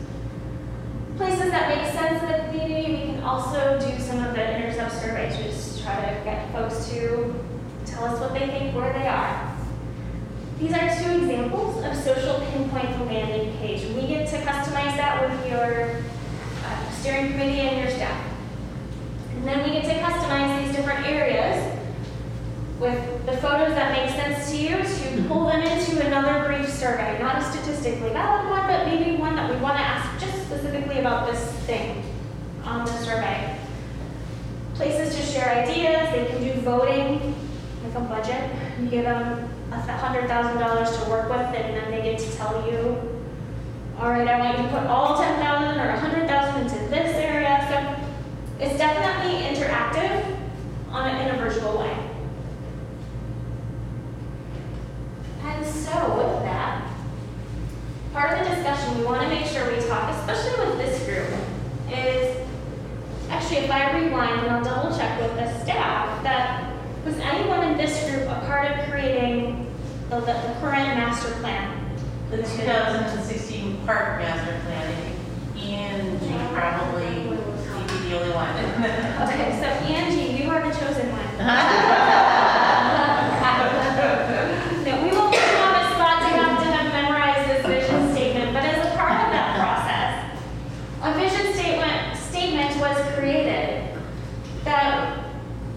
[1.17, 2.91] places that make sense in the community.
[2.91, 7.35] We can also do some of the intercept surveys, just try to get folks to
[7.85, 9.55] tell us what they think, where they are.
[10.59, 13.85] These are two examples of social pinpoint landing page.
[13.95, 16.01] We get to customize that with your
[16.65, 18.32] uh, steering committee and your staff.
[19.43, 21.77] And then we get to customize these different areas
[22.79, 27.19] with the photos that make sense to you to pull them into another brief survey,
[27.21, 30.99] not a statistically valid one, but maybe one that we want to ask just specifically
[30.99, 32.05] about this thing
[32.63, 33.59] on the survey.
[34.75, 37.35] Places to share ideas, they can do voting,
[37.83, 38.49] like a budget.
[38.79, 42.37] You give them a hundred thousand dollars to work with, and then they get to
[42.37, 42.97] tell you,
[43.99, 46.89] all right, I want you to put all ten thousand or a hundred thousand into
[46.89, 47.67] this area.
[47.69, 48.02] So
[48.63, 50.39] it's definitely interactive
[50.89, 51.97] on a, in a virtual way.
[55.43, 56.89] And so with that,
[58.13, 61.27] part of the discussion we want to make sure we talk, especially with this group,
[61.91, 62.37] is
[63.29, 67.77] actually if I rewind and I'll double check with the staff that was anyone in
[67.77, 69.69] this group a part of creating
[70.09, 71.97] the, the, current master plan?
[72.29, 75.13] The 2016 park master plan,
[76.19, 77.12] think probably,
[78.13, 78.53] the only one.
[79.23, 81.23] Okay, so Angie, you are the chosen one.
[84.83, 88.11] No, we won't put you on the spot to have to have memorized this vision
[88.11, 90.41] statement, but as a part of that process,
[91.01, 93.95] a vision statement, statement was created
[94.65, 95.25] that,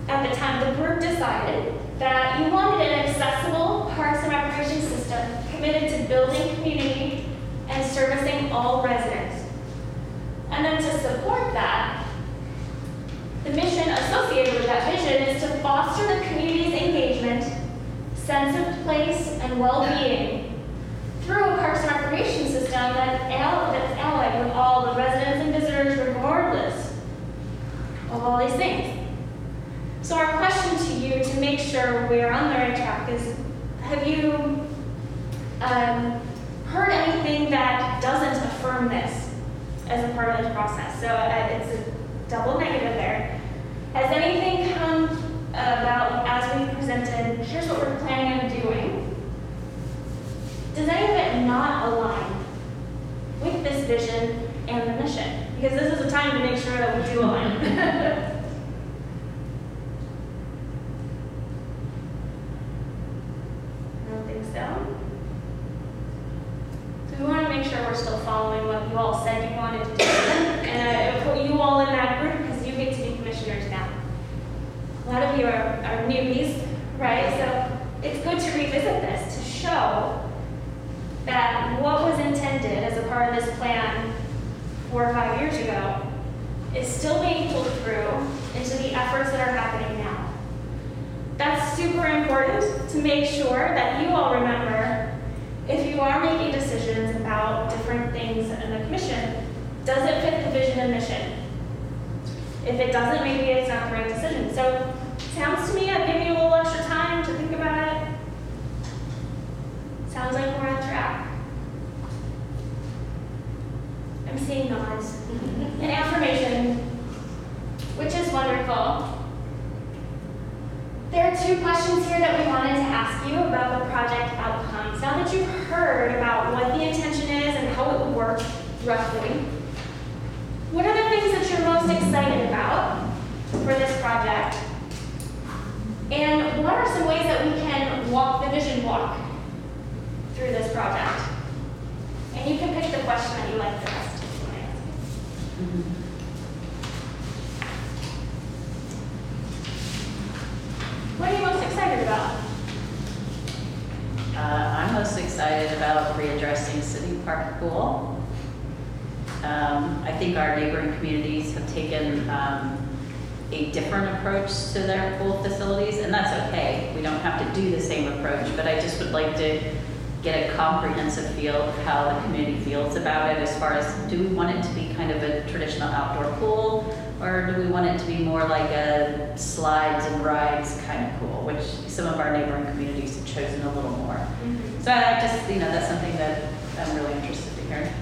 [0.09, 5.24] at the time, the group decided that you wanted an accessible parks and recreation system
[5.55, 7.26] committed to building community
[7.68, 9.45] and servicing all residents.
[10.51, 12.05] And then to support that,
[13.47, 17.44] the mission associated with that vision is to foster the community's engagement,
[18.16, 20.53] sense of place, and well-being
[21.22, 25.53] through a parks and recreation system that al- that's allied with all the residents and
[25.55, 26.92] visitors regardless
[28.11, 28.92] of all these things.
[30.03, 33.36] So our question to you to make sure we're on the right track is,
[33.82, 34.32] have you
[35.61, 36.20] um,
[36.66, 39.30] heard anything that doesn't affirm this
[39.88, 41.01] as a part of this process?
[41.01, 43.36] So uh, it's a double negative there.
[43.97, 45.05] Has anything come
[45.55, 49.16] about as we presented, here's what we're planning on doing?
[50.74, 52.44] Does any of it not align
[53.40, 55.47] with this vision and the mission?
[55.59, 57.53] Because this is a time to make sure that we do align.
[57.57, 57.61] I
[64.11, 64.97] don't think so.
[67.11, 69.84] So we want to make sure we're still following what you all said you wanted
[69.84, 70.05] to do.
[70.05, 73.88] And I put you all in that group because you get to be commissioners now.
[75.07, 76.61] A lot of you are, are newbies,
[76.99, 77.30] right?
[77.38, 80.20] So it's good to revisit this to show
[81.26, 84.12] that what was intended as a part of this plan
[84.90, 86.03] four or five years ago
[86.74, 88.11] is still being pulled through
[88.57, 90.32] into the efforts that are happening now.
[91.36, 95.16] That's super important to make sure that you all remember
[95.68, 99.47] if you are making decisions about different things in the commission,
[99.84, 101.47] does it fit the vision and mission?
[102.66, 104.53] If it doesn't, maybe it's not the right decision.
[104.53, 104.92] So
[105.34, 108.09] sounds to me, I've given you a little extra time to think about it.
[110.11, 111.28] Sounds like we're on track.
[114.28, 115.16] I'm seeing nods.
[115.80, 116.78] And affirmation,
[117.97, 119.12] which is wonderful.
[121.12, 125.01] There are two questions here that we wanted to ask you about the project outcomes.
[125.01, 128.40] Now that you've heard about what the intention is and how it would work
[128.84, 129.47] roughly,
[130.72, 133.09] what are the things that you're most excited about
[133.51, 134.57] for this project?
[136.11, 139.18] And what are some ways that we can walk the vision walk
[140.34, 141.30] through this project?
[142.34, 144.22] And you can pick the question that you like the best.
[144.22, 144.97] if you want to answer.
[151.16, 152.34] What are you most excited about?
[154.34, 155.16] Uh, I'm most
[155.57, 158.22] excited about readdressing City Park Pool.
[159.42, 162.76] Um, I think our neighboring communities have taken um,
[163.52, 166.92] a different approach to their pool facilities, and that's okay.
[166.94, 169.74] We don't have to do the same approach, but I just would like to
[170.22, 174.18] get a comprehensive feel of how the community feels about it as far as, do
[174.18, 176.98] we want it to be kind of a traditional outdoor pool?
[177.20, 181.18] Or do we want it to be more like a slides and rides kind of
[181.18, 184.20] pool, which some of our neighboring communities have chosen a little more.
[184.44, 184.75] Mhm.
[184.87, 186.45] So I just, you know, that's something that
[186.78, 187.93] I'm really interested to hear.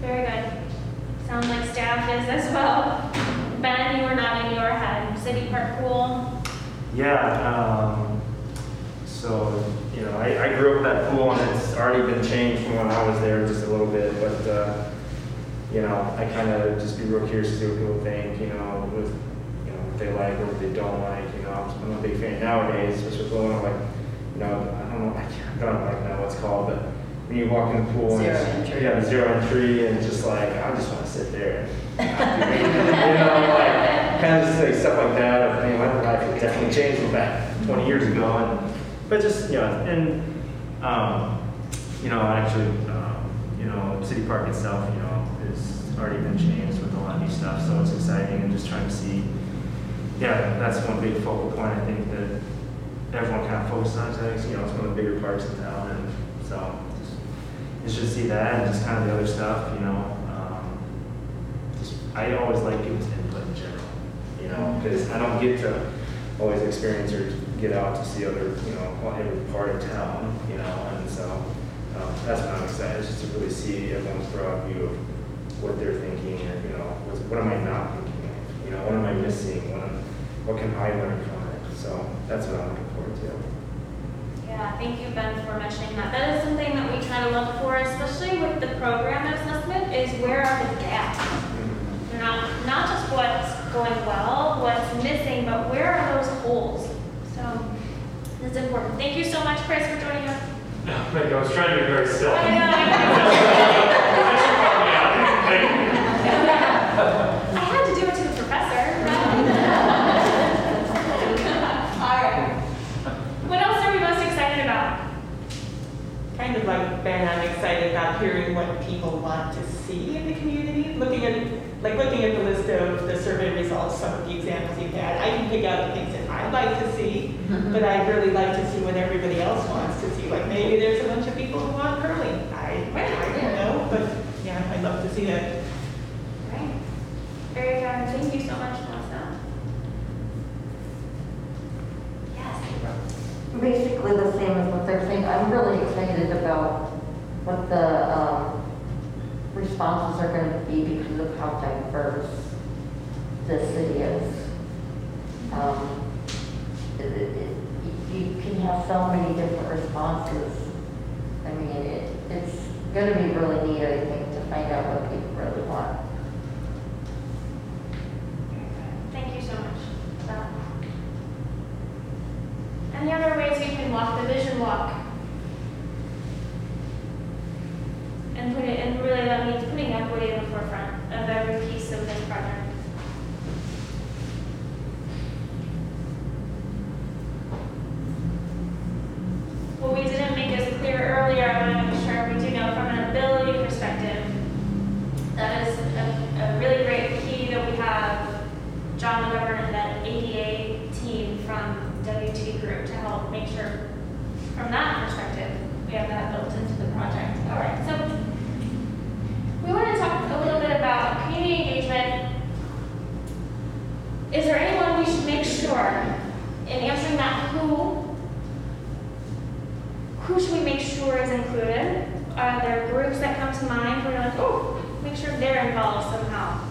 [0.00, 0.52] Very good.
[1.26, 3.10] Sounds like staff is as well.
[3.60, 5.18] Ben, you were nodding your head.
[5.18, 6.40] City Park Pool.
[6.94, 8.22] Yeah, um,
[9.06, 12.62] so, you know, I, I grew up in that pool and it's already been changed
[12.62, 14.88] from when I was there just a little bit, but, uh,
[15.74, 18.46] you know, I kind of just be real curious to see what people think, you
[18.46, 19.08] know, with,
[19.66, 22.02] you know, what they like or what they don't like, you know, I'm, I'm a
[22.02, 23.88] big fan nowadays, especially with going on like,
[24.34, 26.78] you know, I don't know, I can't, I don't like now what it's called, but
[27.28, 28.82] when you walk in the pool and Zero it's- entry.
[28.82, 31.68] Yeah, zero entry and just like, I just want to sit there.
[31.98, 35.64] and not do anything, You know, like, kind of just like stuff like that.
[35.64, 38.74] I mean, my life has definitely changed from back 20 years ago, and
[39.08, 40.22] but just you know, and
[40.82, 41.38] um,
[42.02, 46.80] you know, actually, um, you know, City Park itself, you know, has already been changed
[46.82, 49.22] with a lot of new stuff, so it's exciting, and just trying to see.
[50.20, 51.72] Yeah, that's one big focal point.
[51.72, 52.40] I think that
[53.12, 54.14] everyone kind of focuses on.
[54.14, 57.12] think you know, it's one of the bigger parks in town, and so just,
[57.84, 60.16] you should see that, and just kind of the other stuff, you know.
[60.32, 60.78] Um,
[61.78, 63.84] just, I always like people's input in general,
[64.40, 65.92] you know, because I don't get to
[66.40, 70.56] always experience or get out to see other, you know, every part of town, you
[70.56, 71.24] know, and so
[71.96, 76.00] um, that's what I'm excited, just to really see everyone's broad view of what they're
[76.00, 79.04] thinking, and you know, what's, what am I not thinking of, you know, what am
[79.04, 79.90] I missing, what,
[80.46, 81.76] what can I learn from it?
[81.76, 82.91] So that's what I'm looking to.
[84.52, 86.12] Yeah, thank you, Ben, for mentioning that.
[86.12, 90.10] That is something that we try to look for, especially with the program assessment, is
[90.20, 91.18] where are the gaps?
[92.18, 96.88] Not, not just what's going well, what's missing, but where are those holes?
[97.34, 97.42] So,
[98.44, 98.96] it's important.
[98.96, 100.40] Thank you so much, Chris, for joining us.
[100.86, 102.32] Oh, Thank you, I was trying to be very still.
[102.36, 102.98] I know, I know.
[105.48, 105.92] Thank you.
[107.56, 109.38] I had to do it to the professor, right?
[112.02, 112.52] All right.
[113.48, 115.00] What else are we most excited about?
[116.36, 116.56] Kind
[117.14, 120.94] of like Ben, I'm excited about hearing what people want to see in the community.
[120.94, 124.78] Looking at, like looking at the list of the survey results, some of the examples
[124.80, 127.72] you've had, I can pick out the things that I'd like to see, mm-hmm.
[127.72, 130.28] but I'd really like to see what everybody else wants to see.
[130.28, 132.52] Like maybe there's a bunch of people who want curling.
[132.52, 135.62] I, I don't know, but yeah, I'd love to see that.
[136.50, 136.74] Right.
[137.54, 138.20] Very good.
[138.20, 139.38] Thank you so much, Melissa.
[142.34, 142.64] Yes.
[143.60, 145.24] Basically the same as what they're saying.
[145.24, 146.91] I'm really excited about
[147.44, 148.62] what the um,
[149.54, 152.54] responses are going to be because of how diverse
[153.46, 154.48] this city is.
[155.52, 156.02] Um,
[156.98, 157.56] it- it-
[158.12, 160.52] You can have so many different responses.
[161.46, 162.56] I mean, it- it's
[162.92, 165.96] going to be really neat, I think, to find out what people really want.
[169.12, 169.80] Thank you so much
[170.20, 170.46] for that.
[173.00, 174.92] Any other ways we can walk the vision walk?
[178.36, 181.92] And put it, and really that means putting equity in the forefront of every piece
[181.92, 182.58] of this project.
[189.80, 192.72] What we didn't make as clear earlier, I want to make sure we do know
[192.74, 194.24] from an ability perspective.
[195.34, 198.44] That is a, a really great key that we have
[198.96, 203.88] John McGovern and that ADA team from WT Group to help make sure,
[204.56, 205.50] from that perspective,
[205.88, 207.38] we have that built into the project.
[207.50, 207.96] All right, so
[209.66, 212.36] we want to talk a little bit about community engagement.
[214.32, 216.16] Is there anyone we should make sure
[216.66, 218.08] in answering that who,
[220.22, 222.06] who should we make sure is included?
[222.36, 225.36] Are there groups that come to mind where you're like, oh, make sure
[226.02, 226.68] they're somehow?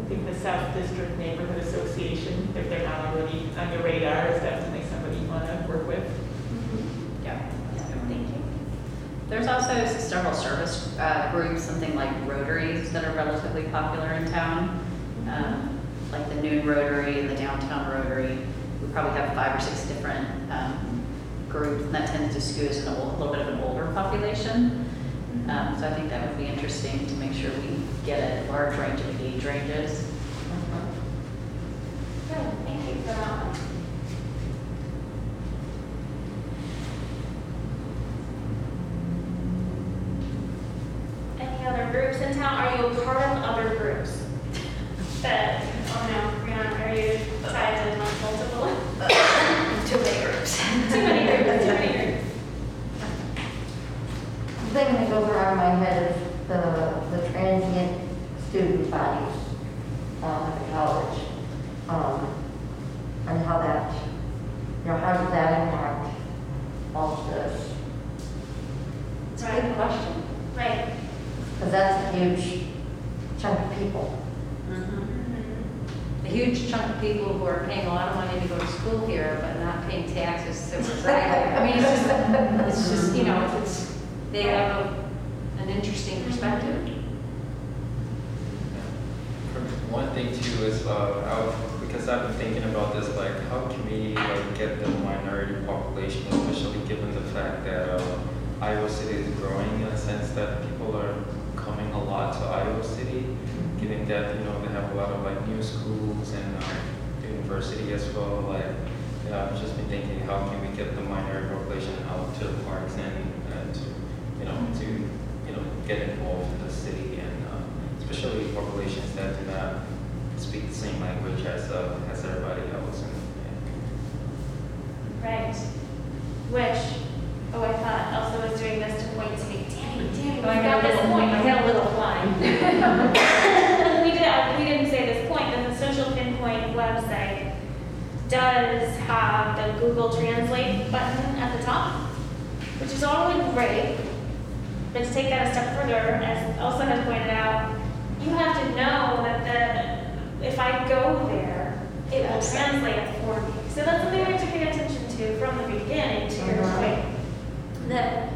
[0.00, 4.42] I think the South District Neighborhood Association, if they're not already on your radar, is
[4.42, 6.04] definitely somebody you want to work with.
[7.24, 7.38] Yeah.
[8.08, 8.42] Thank you.
[9.28, 14.84] There's also several service uh, groups, something like Rotaries that are relatively popular in town,
[15.28, 15.80] um,
[16.10, 18.38] like the Noon Rotary and the Downtown Rotary.
[18.82, 20.91] We probably have five or six different um,
[21.52, 24.88] groups, and that tends to skew in a little bit of an older population.
[25.48, 27.76] Um, So I think that would be interesting to make sure we
[28.06, 30.06] get a large range of age ranges.
[32.28, 33.02] Good, thank you.
[41.38, 42.54] Any other groups in town?
[42.64, 44.22] Are you a part of other groups?
[45.22, 48.76] That, oh no, you're not, are you tied to multiple?
[49.86, 50.58] Too many groups.
[50.58, 52.28] Too many groups, too many groups.
[54.64, 55.52] The thing that goes around
[58.92, 59.34] bodies,
[60.22, 61.18] um, at the college.
[61.88, 62.34] Um,
[63.26, 63.94] and how that,
[64.84, 66.14] you know, how does that impact
[66.94, 67.74] all of this?
[69.32, 70.22] It's a good question.
[70.54, 70.94] Right.
[71.54, 72.64] Because that's a huge
[73.38, 74.18] chunk of people.
[76.24, 78.66] A huge chunk of people who are paying a lot of money to go to
[78.66, 81.56] school here, but not paying taxes to reside here.
[81.58, 82.08] I mean, it's just,
[82.68, 83.98] it's just, you know, it's,
[84.32, 85.08] they have a,
[85.62, 86.88] an interesting perspective.
[89.90, 91.54] One thing too is, uh, I was,
[91.86, 96.26] because I've been thinking about this, like, how can we like get the minority population,
[96.28, 98.18] especially given the fact that uh,
[98.62, 101.14] Iowa City is growing in a sense that people are
[101.56, 103.36] coming a lot to Iowa City,
[103.78, 107.92] given that you know they have a lot of like new schools and uh, university
[107.92, 108.40] as well.
[108.48, 108.64] Like,
[109.28, 112.64] yeah, I've just been thinking, how can we get the minority population out to the
[112.64, 113.80] parks and, and to,
[114.38, 117.58] you know, to you know get involved in the city and uh,
[118.00, 119.74] especially populations that do not
[120.38, 123.02] speak the same language as uh, as everybody else.
[123.02, 123.12] And,
[125.22, 125.54] Right.
[126.50, 126.82] Which,
[127.54, 129.66] oh, I thought Elsa was doing this to point to me.
[129.70, 131.30] Danny, Danny, we Oh, I got got a this little- point.
[131.30, 132.40] I had a little line.
[134.04, 137.54] we did, we didn't say this point, but the social pinpoint website
[138.28, 142.06] does have the Google Translate button at the top,
[142.80, 143.98] which is all really great.
[144.92, 147.74] But to take that a step further, as Elsa has pointed out,
[148.20, 149.42] you have to know that
[150.40, 151.80] the, if I go there,
[152.12, 153.52] it will translate it for me.
[153.70, 156.76] So that's something we have to pay attention to from the beginning, to your Mhm.
[156.76, 157.88] point.
[157.88, 158.28] That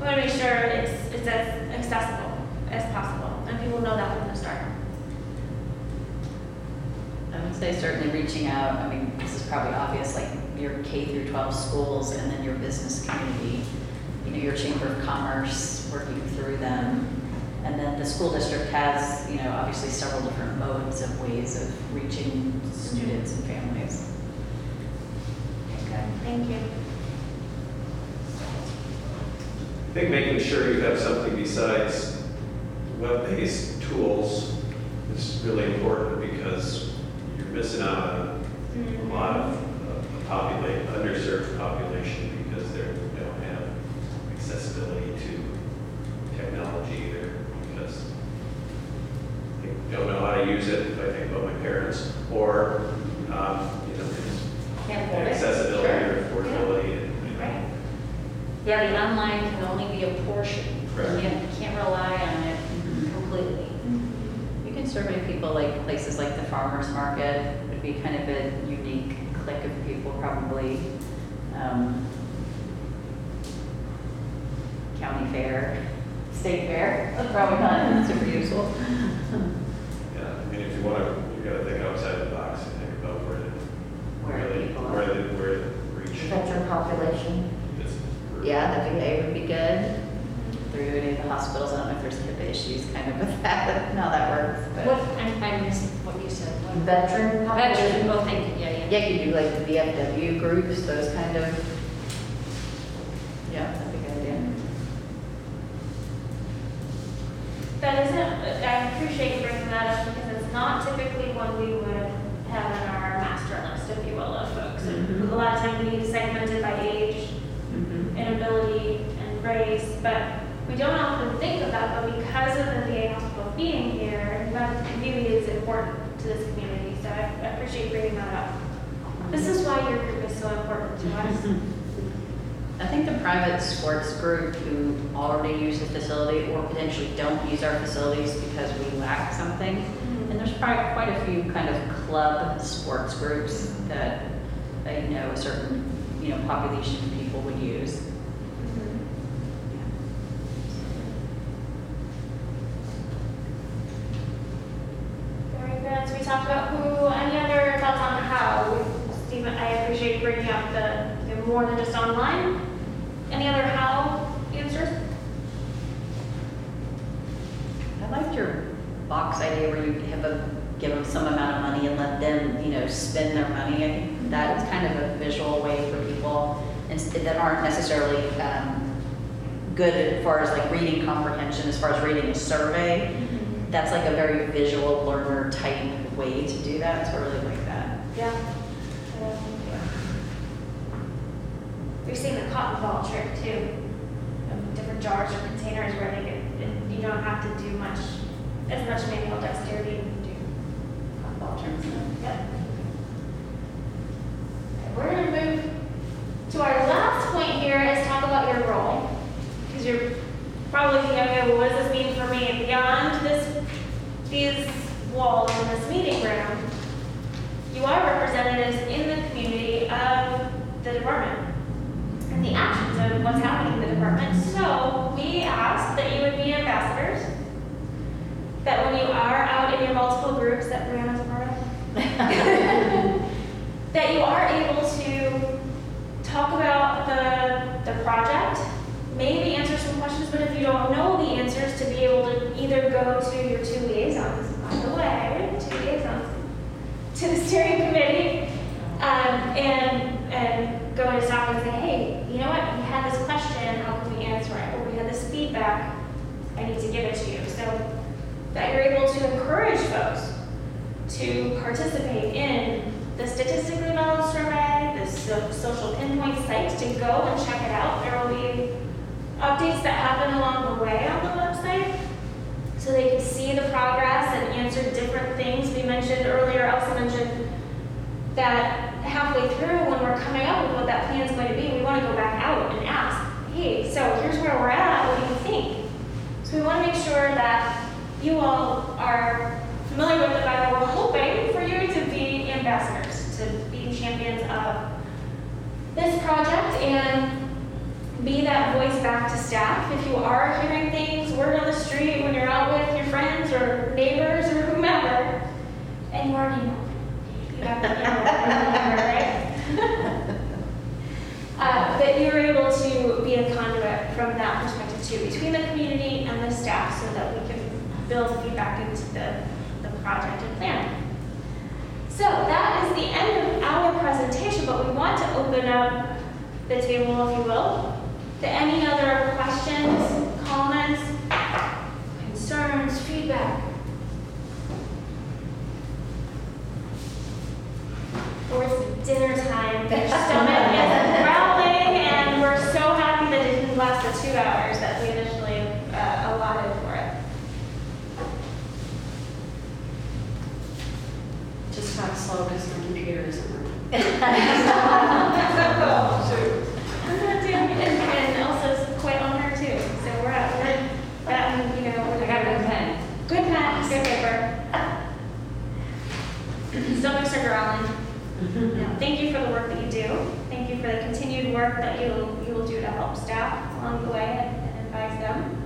[0.00, 2.32] we want to make sure it's, it's as accessible
[2.72, 4.58] as possible, and people know that from the start.
[7.32, 10.28] I would say certainly reaching out, I mean, this is probably obvious, like
[10.62, 13.64] your K through 12 schools and then your business community,
[14.24, 17.08] you know, your Chamber of Commerce, working through them.
[17.64, 21.94] And then the school district has, you know, obviously several different modes of ways of
[21.94, 24.12] reaching students and families.
[25.84, 26.56] Okay, thank you.
[29.90, 32.22] I think making sure you have something besides
[32.98, 34.56] web-based tools
[35.14, 36.94] is really important because
[37.36, 38.44] you're missing out on
[38.74, 39.71] a lot of uh,
[40.32, 43.68] populate, underserved population because they're, don't have
[44.34, 47.32] accessibility to technology either
[47.68, 48.04] because
[49.60, 52.94] they don't know how to use it, if I think about my parents, or,
[53.30, 54.42] um, you know, just
[54.86, 55.32] Can't afford it.
[55.32, 56.42] accessibility or Sure.
[56.42, 56.92] affordability.
[57.02, 57.64] and- Right.
[58.64, 60.64] Yeah, the online can only be a portion.
[60.96, 61.22] Correct.
[61.22, 62.58] You can't rely on it
[63.12, 63.66] completely.
[64.66, 68.50] You can survey people like places like the farmer's market, would be kind of a
[68.70, 70.78] unique clique of people probably.
[71.54, 72.06] Um,
[74.98, 75.84] County fair,
[76.32, 78.72] state fair, that's probably not super useful.
[80.14, 83.02] Yeah, I mean, if you want to, you gotta think outside the box and think
[83.02, 83.50] about where the,
[84.22, 84.92] Where where the, people are.
[84.92, 85.68] where the, where the
[85.98, 87.50] reach Veteran population.
[87.84, 87.92] is.
[88.46, 89.98] Yeah, the VA would be good.
[90.72, 93.42] Through any of the hospitals, I don't know if there's HIPAA issues kind of with
[93.42, 94.86] that, and how that works, but.
[94.86, 96.52] What, I, I missed what you said.
[96.64, 97.84] What- Veteran population.
[98.06, 98.81] Veteran, oh, thank you, yeah, yeah.
[98.92, 101.48] Yeah, you could do like the VFW groups, those kind of.
[103.50, 104.52] Yeah, that'd be a good idea.
[107.80, 112.10] That isn't, I appreciate you bringing that up because it's not typically one we would
[112.50, 114.82] have in our master list, if you will, of folks.
[114.82, 115.32] Mhm.
[115.32, 117.30] A lot of times we segment it by age,
[118.14, 120.20] inability, and race, but
[120.68, 124.84] we don't often think of that, but because of the VA hospital being here, that
[124.98, 128.61] really is important to this community, so I I appreciate bringing that up.
[129.32, 131.46] This is why your group is so important to us.
[132.78, 137.62] I think the private sports group who already use the facility or potentially don't use
[137.62, 139.76] our facilities because we lack something.
[139.76, 140.30] Mm-hmm.
[140.32, 144.24] And there's probably quite a few kind of club sports groups that,
[144.84, 145.82] that you know, a certain,
[146.20, 148.02] you know, population of people would use.
[155.58, 156.08] Very good.
[156.08, 158.84] So we talked about who, any other thoughts on how?
[159.28, 162.60] Stephen, I appreciate you bringing up the, the more than just online.
[163.30, 164.88] Any other how answers?
[168.02, 168.64] I liked your
[169.08, 172.62] box idea where you have a, give them some amount of money and let them,
[172.62, 173.76] you know, spend their money.
[173.76, 177.62] I think that is kind of a visual way for people and s- that aren't
[177.62, 179.02] necessarily um,
[179.74, 183.14] good as far as like reading comprehension, as far as reading a survey.
[183.14, 183.70] Mm-hmm.
[183.70, 187.64] That's like a very visual learner type way to do that, so I really like
[187.64, 188.00] that.
[188.16, 188.54] Yeah.
[189.20, 189.38] Yeah.
[192.06, 193.68] We've seen the cotton ball trick too.
[194.50, 197.98] of Different jars or containers where they get, you don't have to do much
[198.70, 200.34] as much manual dexterity and do
[201.22, 201.86] cotton ball terms.
[202.22, 202.46] Yep.
[204.96, 205.70] We're gonna move
[206.50, 209.11] to our last point here is talk about your role.
[209.82, 210.12] Because you're
[210.70, 213.64] probably thinking, okay, well, what does this mean for me beyond this,
[214.30, 214.68] these
[215.12, 216.70] walls in this meeting room?
[217.74, 220.52] You are representatives in the community of
[220.84, 221.56] the department
[222.30, 224.40] and the actions of what's happening in the department.
[224.40, 227.26] So we ask that you would be ambassadors.
[228.62, 231.54] That when you are out in your multiple groups that Brianna's a part of,
[233.94, 235.58] that you are able to
[236.22, 238.60] talk about the, the project,
[239.16, 242.62] maybe answer some questions, but if you don't know the answers, to be able to
[242.62, 246.26] either go to your two liaisons, by the way, two liaisons,
[247.22, 248.48] to the steering committee,
[248.98, 253.24] um, and, and go to staff and say, hey, you know what, we had this
[253.26, 254.74] question, how can we answer it?
[254.74, 255.94] Or we had this feedback,
[256.56, 257.38] I need to give it to you.
[257.48, 258.00] So
[258.54, 260.32] that you're able to encourage folks
[261.18, 267.46] to participate in the statistically balanced survey, the so- social pinpoint site, to go and
[267.46, 268.02] check it out.
[268.02, 268.72] There will be
[269.38, 271.96] updates that happen along the way on the website,
[272.82, 275.70] so they can see the progress and answer different things.
[275.70, 277.48] We mentioned earlier, Elsa mentioned
[278.34, 281.76] that halfway through, when we're coming up with what that plan is going to be,
[281.76, 285.20] we want to go back out and ask, hey, so here's where we're at, what
[285.20, 285.90] do you think?
[286.42, 287.88] So we want to make sure that
[288.20, 293.38] you all are familiar with the fact that we're hoping for you to be ambassadors,
[293.38, 294.90] to be champions of
[295.94, 297.41] this project and
[298.24, 299.92] be that voice back to staff.
[299.98, 303.52] If you are hearing things, word on the street, when you're out with your friends
[303.52, 305.42] or neighbors or whomever,
[306.12, 306.76] and you already know,
[307.58, 310.38] you have to, know, right?
[311.58, 316.24] Uh, that you're able to be a conduit from that perspective too, between the community
[316.24, 317.60] and the staff, so that we can
[318.08, 319.44] build feedback into the,
[319.82, 321.04] the project and plan.
[322.08, 326.18] So that is the end of our presentation, but we want to open up
[326.66, 328.01] the table, if you will,
[328.42, 331.00] to any other questions, comments,
[332.26, 333.62] concerns, feedback.
[338.52, 343.76] Or it's dinner time, your stomach is growling, and we're so happy that it didn't
[343.76, 345.60] last the two hours that we initially
[345.94, 347.14] uh, allotted for it.
[351.72, 353.68] Just talk slow because my computer isn't working.
[357.82, 360.56] And, and Elsa's quite on her too, so we're at,
[361.26, 362.22] we're at, you know, we're.
[362.22, 362.86] I got a good pen.
[363.26, 364.62] Good pen, good paper.
[367.02, 368.78] Stomachs are growling.
[368.78, 370.06] Yeah, Thank you for the work that you do.
[370.50, 372.06] Thank you for the continued work that you,
[372.46, 375.64] you will do to help staff along the way and and advise them.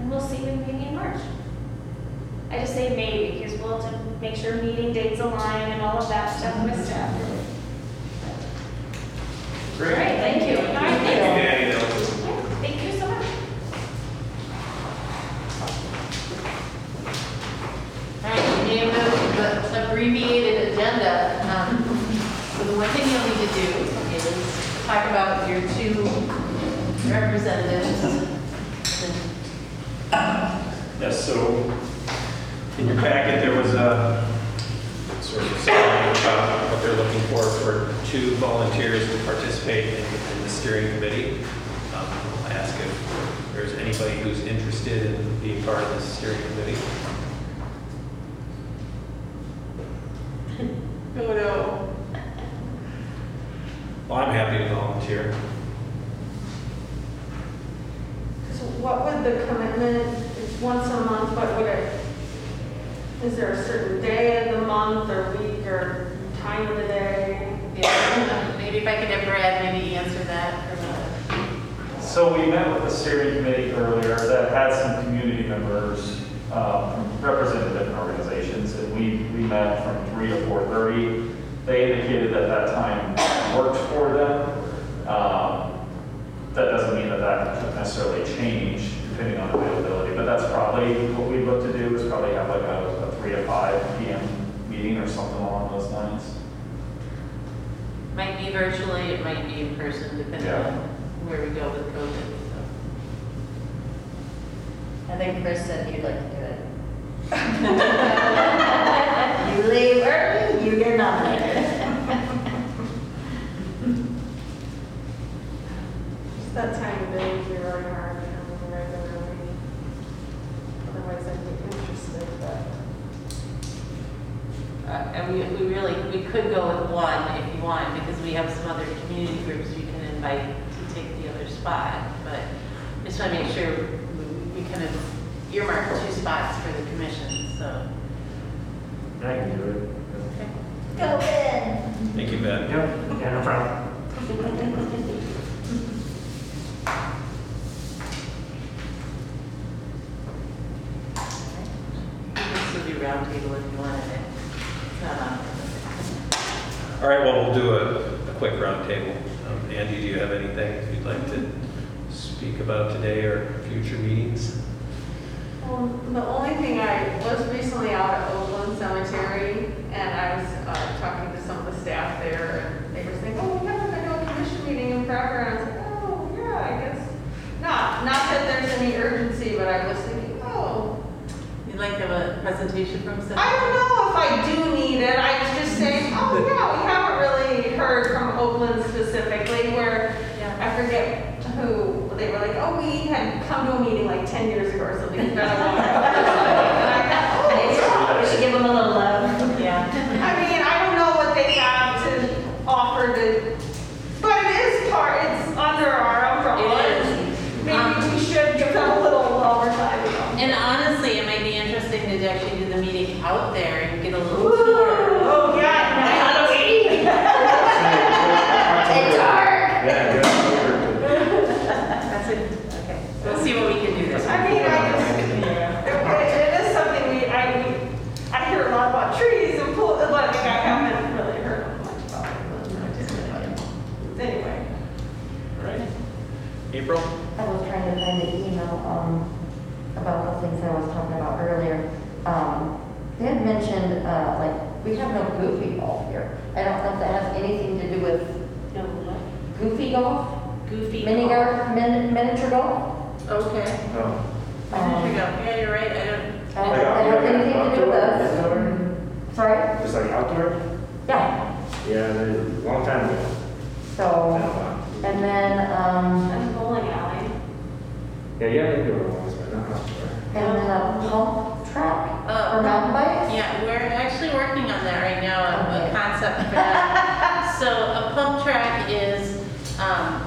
[0.00, 1.20] And we'll see you maybe in March.
[2.50, 5.98] I just say maybe because we'll have to make sure meeting dates align and all
[5.98, 7.08] of that stuff with staff.
[7.20, 7.38] Mm-hmm.
[9.78, 9.94] Great.
[9.94, 10.56] Great, you.
[10.58, 11.38] All right, Thank you, thanks.
[11.38, 12.02] Danny and Elsa.
[12.60, 13.26] Thank you so much.
[18.24, 19.12] All right, we have a-
[19.72, 21.12] the abbreviated agenda.
[21.50, 21.82] Um,
[22.58, 23.66] So the one thing you'll need to do
[24.14, 24.24] is
[24.92, 26.04] talk about your two
[27.10, 28.28] representatives.
[31.00, 31.72] Yes, so
[32.78, 34.22] in your packet, there was a
[35.22, 40.42] sort of summary about what they're looking for, for two volunteers to participate in in
[40.42, 41.38] the steering committee.
[41.94, 46.78] Um, I'll ask if there's anybody who's interested in being part of the steering committee.
[51.14, 51.88] Oh, no.
[54.08, 54.62] Well, I'm happy
[55.14, 55.34] to volunteer.
[58.52, 62.00] So what would the commitment, it's once a month, what would it,
[63.24, 67.58] is there a certain day of the month or week or time of the day?
[67.76, 72.68] Yeah, Maybe if I could have Brad maybe answer that from a So we met
[72.74, 76.20] with the steering committee earlier that had some community members
[76.52, 81.30] um, representing different organizations, and we, we met from three to four thirty.
[81.64, 85.08] They indicated that that time worked for them.
[85.08, 85.86] Um,
[86.52, 91.28] That doesn't mean that that could necessarily change depending on availability, but that's probably what
[91.30, 94.26] we'd look to do, is probably have like a, a three to five PM
[94.70, 96.38] meeting or something along those lines.
[98.16, 100.68] Might be virtually, it might be in person, depending Yeah.
[100.68, 100.74] on
[101.28, 102.32] where we go with COVID.
[105.10, 108.08] I think Chris said he'd like to do it.
[236.72, 236.98] April?
[237.38, 239.28] I was trying to find the email, um,
[239.96, 241.90] about the things I was talking about earlier.
[242.24, 242.80] Um,
[243.18, 246.36] they had mentioned, uh, like, we have no goofy golf here.
[246.56, 248.22] I don't know if that has anything to do with
[248.74, 249.60] No, what?
[249.60, 250.28] goofy golf,
[250.70, 251.04] Goofy.
[251.04, 252.96] mini golf, min, miniature golf.
[253.28, 253.80] Okay.
[253.94, 254.24] Oh.
[254.70, 255.26] Where did you go?
[255.44, 256.32] Yeah, you're right, I don't.
[256.56, 258.40] I don't, I don't have anything to do with this.
[258.40, 258.96] Outdoor?
[259.34, 259.78] Sorry?
[259.82, 260.78] Just like outdoor?
[261.08, 261.56] Yeah,
[261.88, 263.26] Yeah, they- a long time ago.
[263.96, 264.38] so,
[265.04, 266.51] and then, um, And bowling alley.
[268.42, 270.08] Yeah, yeah, they do it once, but not outdoor.
[270.34, 273.32] and then a pump track Uh, for mountain bikes.
[273.32, 275.94] Yeah, we're actually working on that right now, a- a Okay.
[275.94, 277.54] concept for that.
[277.62, 279.38] So a pump track is
[279.78, 280.24] um,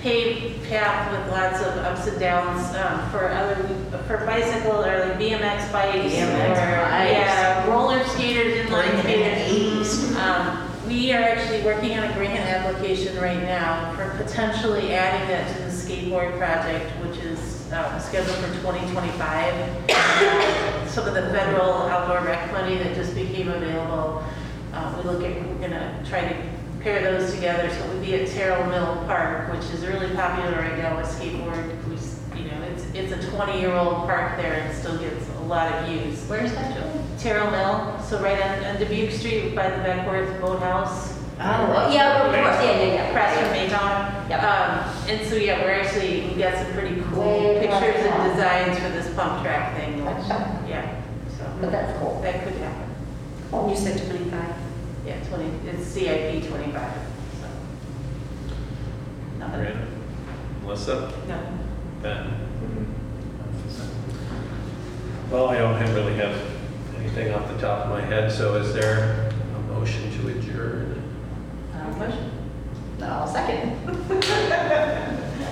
[0.00, 3.54] paved path with lots of ups and downs um, for other,
[4.08, 6.12] for bicycle or like BMX bikes.
[6.12, 7.12] BMX or, bikes.
[7.12, 10.16] Yeah, roller skaters, inline Bring it skaters.
[10.16, 15.54] Um, We are actually working on a grant application right now for potentially adding that
[15.54, 20.90] to the skateboard project, which is um, scheduled for 2025.
[20.90, 24.22] Some of the federal outdoor rec money that just became available,
[24.74, 26.36] uh, we look at, we're gonna try to
[26.82, 27.70] pair those together.
[27.70, 31.06] So it would be at Terrell Mill Park, which is really popular right now with
[31.06, 31.88] skateboard.
[31.88, 35.72] We s- You know, it's, it's a 20-year-old park there and still gets a lot
[35.72, 36.22] of use.
[36.28, 36.92] Where's that, Joe?
[37.18, 41.17] Terrell Mill, so right on, on Dubuque Street by the Beckwith Boathouse.
[41.40, 43.08] Oh, yeah, of course, yeah, yeah, yeah.
[43.10, 44.28] Across from Maytown.
[44.28, 44.42] Yep.
[44.42, 48.78] Um, and so, yeah, we're actually, we got some pretty cool Way pictures and designs
[48.78, 50.26] for this pump track thing, which,
[50.68, 51.00] yeah,
[51.60, 52.20] But that's cool.
[52.22, 53.70] that could happen.
[53.70, 54.44] You said 25?
[55.06, 56.92] Yeah, twenty, it's CIP twenty-five,
[57.40, 57.46] so.
[59.38, 59.60] Nothing.
[59.60, 59.86] Miranda?
[60.62, 61.12] Melissa?
[61.26, 61.40] No.
[62.02, 62.34] Ben?
[65.30, 66.38] Well, I don't have- really have
[66.98, 70.97] anything off the top of my head, so is there a motion to adjourn?
[71.98, 72.30] motion?
[73.02, 73.72] I'll second.
[73.88, 74.18] Okay,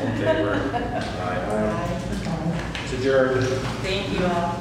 [0.02, 0.54] in favor?
[1.22, 2.00] Aye.
[2.84, 3.46] It's adjourned.
[3.82, 4.60] Thank you all.